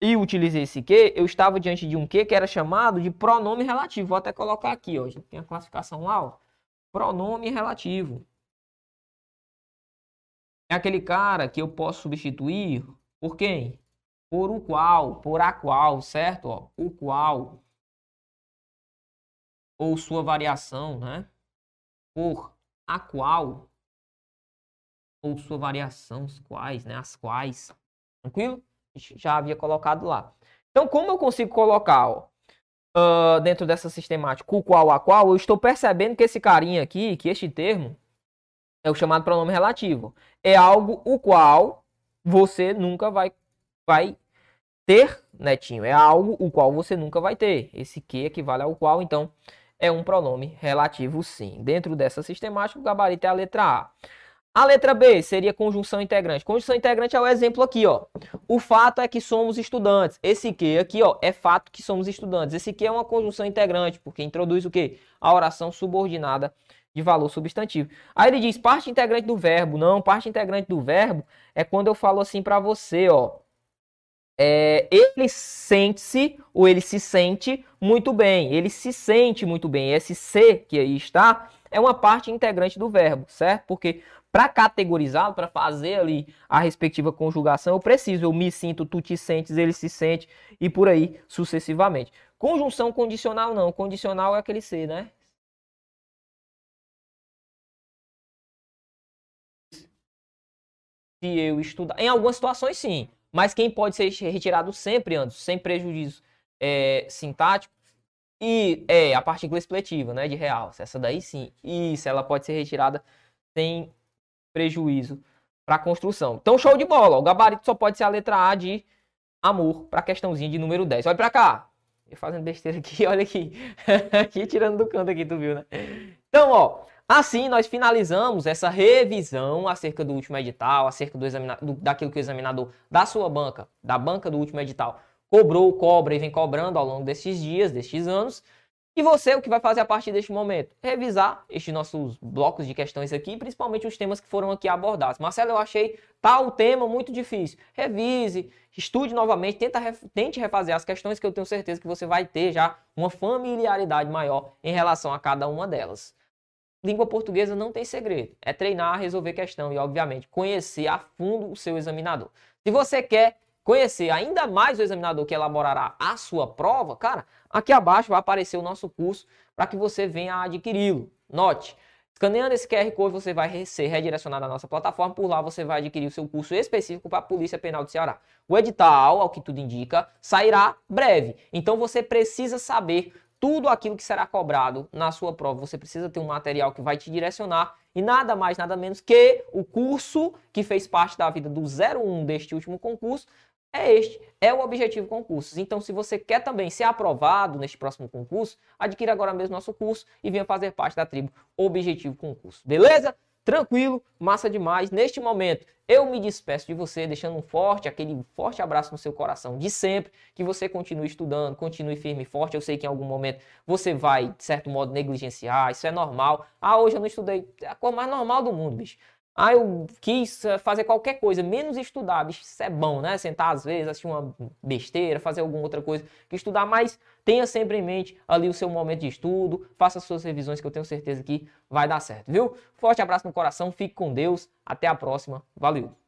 e 0.00 0.16
utilizei 0.16 0.62
esse 0.62 0.80
que, 0.80 1.12
eu 1.16 1.26
estava 1.26 1.58
diante 1.58 1.88
de 1.88 1.96
um 1.96 2.06
que 2.06 2.24
que 2.24 2.34
era 2.34 2.46
chamado 2.46 3.00
de 3.00 3.10
pronome 3.10 3.64
relativo. 3.64 4.08
Vou 4.08 4.16
até 4.16 4.32
colocar 4.32 4.70
aqui, 4.70 5.00
ó. 5.00 5.08
Tem 5.28 5.40
a 5.40 5.44
classificação 5.44 6.04
lá, 6.04 6.22
ó. 6.22 6.38
Pronome 6.92 7.50
relativo. 7.50 8.24
É 10.70 10.76
aquele 10.76 11.00
cara 11.00 11.48
que 11.48 11.60
eu 11.60 11.68
posso 11.68 12.02
substituir 12.02 12.84
por 13.20 13.36
quem? 13.36 13.76
Por 14.30 14.48
o 14.50 14.60
qual, 14.60 15.20
por 15.20 15.40
a 15.40 15.52
qual, 15.52 16.00
certo? 16.02 16.70
O 16.76 16.88
qual. 16.88 17.64
Ou 19.76 19.96
sua 19.96 20.22
variação, 20.22 21.00
né? 21.00 21.28
Por 22.14 22.54
a 22.86 23.00
qual. 23.00 23.68
Ou 25.22 25.38
sua 25.38 25.58
variação, 25.58 26.24
os 26.24 26.38
quais, 26.40 26.84
né? 26.84 26.96
As 26.96 27.16
quais. 27.16 27.72
Tranquilo? 28.22 28.62
já 28.98 29.36
havia 29.36 29.56
colocado 29.56 30.06
lá. 30.06 30.32
Então, 30.70 30.86
como 30.86 31.10
eu 31.10 31.18
consigo 31.18 31.52
colocar 31.54 32.08
ó, 32.08 32.28
uh, 32.96 33.40
dentro 33.40 33.66
dessa 33.66 33.88
sistemática 33.88 34.54
o 34.54 34.62
qual 34.62 34.90
a 34.90 34.98
qual, 34.98 35.28
eu 35.28 35.36
estou 35.36 35.56
percebendo 35.58 36.16
que 36.16 36.24
esse 36.24 36.40
carinha 36.40 36.82
aqui, 36.82 37.16
que 37.16 37.28
este 37.28 37.48
termo, 37.48 37.96
é 38.84 38.90
o 38.90 38.94
chamado 38.94 39.24
pronome 39.24 39.52
relativo. 39.52 40.14
É 40.42 40.56
algo 40.56 41.02
o 41.04 41.18
qual 41.18 41.84
você 42.24 42.72
nunca 42.72 43.10
vai, 43.10 43.32
vai 43.86 44.16
ter, 44.86 45.20
netinho. 45.38 45.84
É 45.84 45.92
algo 45.92 46.36
o 46.38 46.50
qual 46.50 46.72
você 46.72 46.96
nunca 46.96 47.20
vai 47.20 47.34
ter. 47.36 47.70
Esse 47.74 48.00
que 48.00 48.24
equivale 48.24 48.62
ao 48.62 48.76
qual, 48.76 49.02
então, 49.02 49.30
é 49.78 49.90
um 49.90 50.04
pronome 50.04 50.56
relativo 50.60 51.22
sim. 51.22 51.62
Dentro 51.62 51.96
dessa 51.96 52.22
sistemática, 52.22 52.78
o 52.78 52.82
gabarito 52.82 53.26
é 53.26 53.30
a 53.30 53.32
letra 53.32 53.62
A. 53.64 53.90
A 54.56 54.64
letra 54.64 54.94
B 54.94 55.20
seria 55.20 55.52
conjunção 55.52 56.00
integrante. 56.00 56.42
Conjunção 56.42 56.74
integrante 56.74 57.14
é 57.14 57.20
o 57.20 57.26
exemplo 57.26 57.62
aqui, 57.62 57.84
ó. 57.84 58.06
O 58.48 58.58
fato 58.58 59.02
é 59.02 59.06
que 59.06 59.20
somos 59.20 59.58
estudantes. 59.58 60.18
Esse 60.22 60.50
que 60.50 60.78
aqui, 60.78 61.02
ó, 61.02 61.18
é 61.20 61.30
fato 61.30 61.70
que 61.70 61.82
somos 61.82 62.08
estudantes. 62.08 62.54
Esse 62.54 62.72
que 62.72 62.86
é 62.86 62.90
uma 62.90 63.04
conjunção 63.04 63.44
integrante, 63.44 64.00
porque 64.00 64.22
introduz 64.22 64.64
o 64.64 64.70
quê? 64.70 64.98
A 65.20 65.34
oração 65.34 65.70
subordinada 65.70 66.54
de 66.94 67.02
valor 67.02 67.28
substantivo. 67.28 67.90
Aí 68.14 68.30
ele 68.30 68.40
diz 68.40 68.56
parte 68.56 68.88
integrante 68.88 69.26
do 69.26 69.36
verbo. 69.36 69.76
Não, 69.76 70.00
parte 70.00 70.26
integrante 70.26 70.66
do 70.66 70.80
verbo 70.80 71.22
é 71.54 71.62
quando 71.62 71.88
eu 71.88 71.94
falo 71.94 72.18
assim 72.18 72.42
para 72.42 72.58
você, 72.58 73.10
ó. 73.10 73.32
É, 74.38 74.88
ele 74.90 75.28
sente-se 75.28 76.38
ou 76.54 76.66
ele 76.66 76.80
se 76.80 76.98
sente 76.98 77.62
muito 77.78 78.10
bem. 78.10 78.54
Ele 78.54 78.70
se 78.70 78.90
sente 78.90 79.44
muito 79.44 79.68
bem. 79.68 79.92
Esse 79.92 80.14
se 80.14 80.54
que 80.54 80.78
aí 80.78 80.96
está 80.96 81.50
é 81.70 81.80
uma 81.80 81.94
parte 81.94 82.30
integrante 82.30 82.78
do 82.78 82.88
verbo, 82.88 83.26
certo? 83.28 83.64
Porque 83.66 84.02
para 84.36 84.50
categorizá-lo, 84.50 85.34
para 85.34 85.48
fazer 85.48 85.98
ali 85.98 86.26
a 86.46 86.58
respectiva 86.60 87.10
conjugação, 87.10 87.72
eu 87.74 87.80
preciso, 87.80 88.22
eu 88.26 88.32
me 88.34 88.52
sinto, 88.52 88.84
tu 88.84 89.00
te 89.00 89.16
sentes, 89.16 89.56
ele 89.56 89.72
se 89.72 89.88
sente 89.88 90.28
e 90.60 90.68
por 90.68 90.88
aí 90.88 91.18
sucessivamente. 91.26 92.12
Conjunção 92.38 92.92
condicional 92.92 93.54
não, 93.54 93.72
condicional 93.72 94.36
é 94.36 94.38
aquele 94.38 94.60
ser, 94.60 94.86
né? 94.88 95.10
Se 101.22 101.38
eu 101.38 101.58
estudar, 101.58 101.98
em 101.98 102.08
algumas 102.08 102.36
situações 102.36 102.76
sim, 102.76 103.08
mas 103.32 103.54
quem 103.54 103.70
pode 103.70 103.96
ser 103.96 104.10
retirado 104.30 104.70
sempre 104.70 105.16
antes, 105.16 105.38
sem 105.38 105.58
prejuízo 105.58 106.22
é, 106.60 107.06
sintático, 107.08 107.74
e 108.40 108.84
é 108.86 109.14
a 109.14 109.22
partícula 109.22 109.58
expletiva, 109.58 110.12
né, 110.12 110.28
de 110.28 110.34
realce. 110.34 110.82
Essa 110.82 110.98
daí 110.98 111.22
sim, 111.22 111.50
isso, 111.64 112.06
ela 112.06 112.22
pode 112.22 112.44
ser 112.44 112.52
retirada 112.52 113.02
sem 113.56 113.90
prejuízo 114.56 115.20
para 115.66 115.74
a 115.74 115.78
construção. 115.78 116.38
Então, 116.40 116.56
show 116.56 116.78
de 116.78 116.86
bola. 116.86 117.18
O 117.18 117.22
gabarito 117.22 117.66
só 117.66 117.74
pode 117.74 117.98
ser 117.98 118.04
a 118.04 118.08
letra 118.08 118.48
A 118.48 118.54
de 118.54 118.82
amor 119.42 119.84
para 119.90 120.00
a 120.00 120.02
questãozinha 120.02 120.48
de 120.48 120.58
número 120.58 120.86
10. 120.86 121.04
Olha 121.04 121.14
para 121.14 121.28
cá. 121.28 121.68
Eu 122.10 122.16
fazendo 122.16 122.42
besteira 122.42 122.78
aqui, 122.78 123.04
olha 123.04 123.22
aqui. 123.22 123.52
aqui 124.18 124.46
tirando 124.46 124.78
do 124.78 124.86
canto 124.86 125.10
aqui, 125.10 125.26
tu 125.26 125.36
viu, 125.36 125.56
né? 125.56 125.66
Então, 126.30 126.52
ó, 126.52 126.84
assim 127.06 127.50
nós 127.50 127.66
finalizamos 127.66 128.46
essa 128.46 128.70
revisão 128.70 129.68
acerca 129.68 130.02
do 130.02 130.14
último 130.14 130.38
edital, 130.38 130.86
acerca 130.86 131.18
do 131.18 131.26
examinador, 131.26 131.74
daquilo 131.74 132.10
que 132.10 132.18
o 132.18 132.20
examinador 132.20 132.70
da 132.90 133.04
sua 133.04 133.28
banca, 133.28 133.68
da 133.84 133.98
banca 133.98 134.30
do 134.30 134.38
último 134.38 134.58
edital, 134.58 135.02
cobrou, 135.28 135.70
cobra 135.74 136.14
e 136.14 136.18
vem 136.18 136.30
cobrando 136.30 136.78
ao 136.78 136.86
longo 136.86 137.04
desses 137.04 137.38
dias, 137.38 137.72
destes 137.72 138.06
anos. 138.08 138.42
E 138.98 139.02
você, 139.02 139.34
o 139.34 139.42
que 139.42 139.50
vai 139.50 139.60
fazer 139.60 139.80
a 139.80 139.84
partir 139.84 140.10
deste 140.10 140.32
momento? 140.32 140.74
Revisar 140.82 141.44
estes 141.50 141.72
nossos 141.72 142.16
blocos 142.16 142.66
de 142.66 142.72
questões 142.72 143.12
aqui, 143.12 143.36
principalmente 143.36 143.86
os 143.86 143.94
temas 143.98 144.20
que 144.20 144.26
foram 144.26 144.50
aqui 144.50 144.66
abordados. 144.66 145.18
Marcelo, 145.18 145.50
eu 145.50 145.58
achei 145.58 145.98
tal 146.18 146.50
tema 146.50 146.88
muito 146.88 147.12
difícil. 147.12 147.58
Revise, 147.74 148.50
estude 148.74 149.12
novamente, 149.12 149.58
tenta, 149.58 149.80
tente 150.14 150.40
refazer 150.40 150.74
as 150.74 150.82
questões 150.82 151.18
que 151.18 151.26
eu 151.26 151.32
tenho 151.32 151.44
certeza 151.44 151.78
que 151.78 151.86
você 151.86 152.06
vai 152.06 152.24
ter 152.24 152.52
já 152.52 152.78
uma 152.96 153.10
familiaridade 153.10 154.10
maior 154.10 154.54
em 154.64 154.72
relação 154.72 155.12
a 155.12 155.18
cada 155.18 155.46
uma 155.46 155.68
delas. 155.68 156.14
Língua 156.82 157.04
portuguesa 157.04 157.54
não 157.54 157.72
tem 157.72 157.84
segredo. 157.84 158.34
É 158.40 158.54
treinar, 158.54 158.98
resolver 158.98 159.34
questão 159.34 159.70
e, 159.74 159.76
obviamente, 159.76 160.26
conhecer 160.28 160.88
a 160.88 160.98
fundo 160.98 161.52
o 161.52 161.56
seu 161.56 161.76
examinador. 161.76 162.30
Se 162.66 162.70
você 162.70 163.02
quer 163.02 163.36
conhecer 163.66 164.10
ainda 164.10 164.46
mais 164.46 164.78
o 164.78 164.82
examinador 164.82 165.26
que 165.26 165.34
elaborará 165.34 165.96
a 165.98 166.16
sua 166.16 166.46
prova, 166.46 166.94
cara, 166.94 167.26
aqui 167.50 167.72
abaixo 167.72 168.10
vai 168.10 168.20
aparecer 168.20 168.56
o 168.56 168.62
nosso 168.62 168.88
curso 168.88 169.26
para 169.56 169.66
que 169.66 169.76
você 169.76 170.06
venha 170.06 170.40
adquiri-lo. 170.40 171.10
Note, 171.28 171.76
escaneando 172.14 172.54
esse 172.54 172.68
QR 172.68 172.88
Code 172.92 173.12
você 173.12 173.34
vai 173.34 173.66
ser 173.66 173.88
redirecionado 173.88 174.44
à 174.44 174.48
nossa 174.48 174.68
plataforma, 174.68 175.12
por 175.12 175.26
lá 175.26 175.42
você 175.42 175.64
vai 175.64 175.80
adquirir 175.80 176.06
o 176.06 176.12
seu 176.12 176.28
curso 176.28 176.54
específico 176.54 177.08
para 177.08 177.18
a 177.18 177.22
Polícia 177.22 177.58
Penal 177.58 177.82
do 177.82 177.90
Ceará. 177.90 178.20
O 178.46 178.56
edital, 178.56 179.20
ao 179.20 179.30
que 179.30 179.40
tudo 179.40 179.58
indica, 179.58 180.08
sairá 180.20 180.76
breve. 180.88 181.34
Então 181.52 181.76
você 181.76 182.04
precisa 182.04 182.60
saber 182.60 183.12
tudo 183.40 183.68
aquilo 183.68 183.96
que 183.96 184.04
será 184.04 184.24
cobrado 184.26 184.88
na 184.92 185.10
sua 185.10 185.32
prova. 185.32 185.58
Você 185.60 185.76
precisa 185.76 186.08
ter 186.08 186.20
um 186.20 186.26
material 186.26 186.70
que 186.70 186.80
vai 186.80 186.96
te 186.96 187.10
direcionar 187.10 187.74
e 187.96 188.00
nada 188.00 188.36
mais, 188.36 188.58
nada 188.58 188.76
menos 188.76 189.00
que 189.00 189.44
o 189.52 189.64
curso 189.64 190.34
que 190.52 190.62
fez 190.62 190.86
parte 190.86 191.18
da 191.18 191.28
vida 191.30 191.48
do 191.48 191.62
01 191.62 192.24
deste 192.24 192.54
último 192.54 192.78
concurso. 192.78 193.26
É 193.76 193.92
este, 193.92 194.18
é 194.40 194.54
o 194.54 194.60
Objetivo 194.60 195.06
Concursos. 195.06 195.58
Então, 195.58 195.80
se 195.80 195.92
você 195.92 196.18
quer 196.18 196.40
também 196.42 196.70
ser 196.70 196.84
aprovado 196.84 197.58
neste 197.58 197.76
próximo 197.76 198.08
concurso, 198.08 198.56
adquira 198.78 199.12
agora 199.12 199.34
mesmo 199.34 199.54
nosso 199.54 199.74
curso 199.74 200.06
e 200.24 200.30
venha 200.30 200.44
fazer 200.44 200.72
parte 200.72 200.96
da 200.96 201.04
tribo 201.04 201.30
Objetivo 201.56 202.14
Concurso. 202.16 202.62
Beleza? 202.64 203.14
Tranquilo, 203.44 204.02
massa 204.18 204.50
demais. 204.50 204.90
Neste 204.90 205.20
momento, 205.20 205.64
eu 205.86 206.04
me 206.06 206.18
despeço 206.18 206.66
de 206.66 206.74
você, 206.74 207.06
deixando 207.06 207.36
um 207.36 207.42
forte, 207.42 207.86
aquele 207.86 208.24
forte 208.34 208.60
abraço 208.60 208.90
no 208.90 208.98
seu 208.98 209.12
coração 209.12 209.56
de 209.56 209.70
sempre, 209.70 210.10
que 210.34 210.42
você 210.42 210.68
continue 210.68 211.06
estudando, 211.06 211.54
continue 211.54 211.94
firme 211.94 212.22
e 212.22 212.26
forte. 212.26 212.56
Eu 212.56 212.60
sei 212.60 212.76
que 212.76 212.86
em 212.86 212.88
algum 212.88 213.04
momento 213.04 213.40
você 213.64 213.94
vai, 213.94 214.32
de 214.32 214.42
certo 214.42 214.68
modo, 214.68 214.92
negligenciar, 214.92 215.70
isso 215.70 215.86
é 215.86 215.92
normal. 215.92 216.44
Ah, 216.60 216.76
hoje 216.76 216.96
eu 216.96 217.00
não 217.00 217.06
estudei. 217.06 217.48
É 217.62 217.68
a 217.68 217.74
coisa 217.76 217.94
mais 217.94 218.10
normal 218.10 218.42
do 218.42 218.52
mundo, 218.52 218.78
bicho. 218.78 218.98
Ah, 219.36 219.52
eu 219.52 219.86
quis 220.00 220.44
eh, 220.46 220.56
fazer 220.56 220.84
qualquer 220.84 221.14
coisa, 221.20 221.42
menos 221.42 221.76
estudar. 221.76 222.24
Bicho, 222.24 222.40
isso 222.42 222.62
é 222.62 222.70
bom, 222.70 223.02
né? 223.02 223.18
Sentar 223.18 223.54
às 223.54 223.64
vezes, 223.64 223.88
assistir 223.88 224.06
uma 224.06 224.34
besteira, 224.62 225.20
fazer 225.20 225.42
alguma 225.42 225.62
outra 225.62 225.82
coisa 225.82 226.04
que 226.28 226.36
estudar, 226.36 226.64
mas 226.64 226.98
tenha 227.24 227.46
sempre 227.46 227.76
em 227.76 227.82
mente 227.82 228.18
ali 228.26 228.48
o 228.48 228.54
seu 228.54 228.70
momento 228.70 229.00
de 229.00 229.08
estudo, 229.08 229.68
faça 229.76 230.00
suas 230.00 230.24
revisões 230.24 230.60
que 230.60 230.66
eu 230.66 230.70
tenho 230.70 230.84
certeza 230.86 231.22
que 231.22 231.46
vai 231.68 231.86
dar 231.86 232.00
certo, 232.00 232.30
viu? 232.32 232.56
Forte 232.76 233.02
abraço 233.02 233.26
no 233.26 233.32
coração, 233.32 233.70
fique 233.70 233.94
com 233.94 234.12
Deus, 234.14 234.48
até 234.64 234.86
a 234.86 234.94
próxima, 234.94 235.42
valeu! 235.54 236.05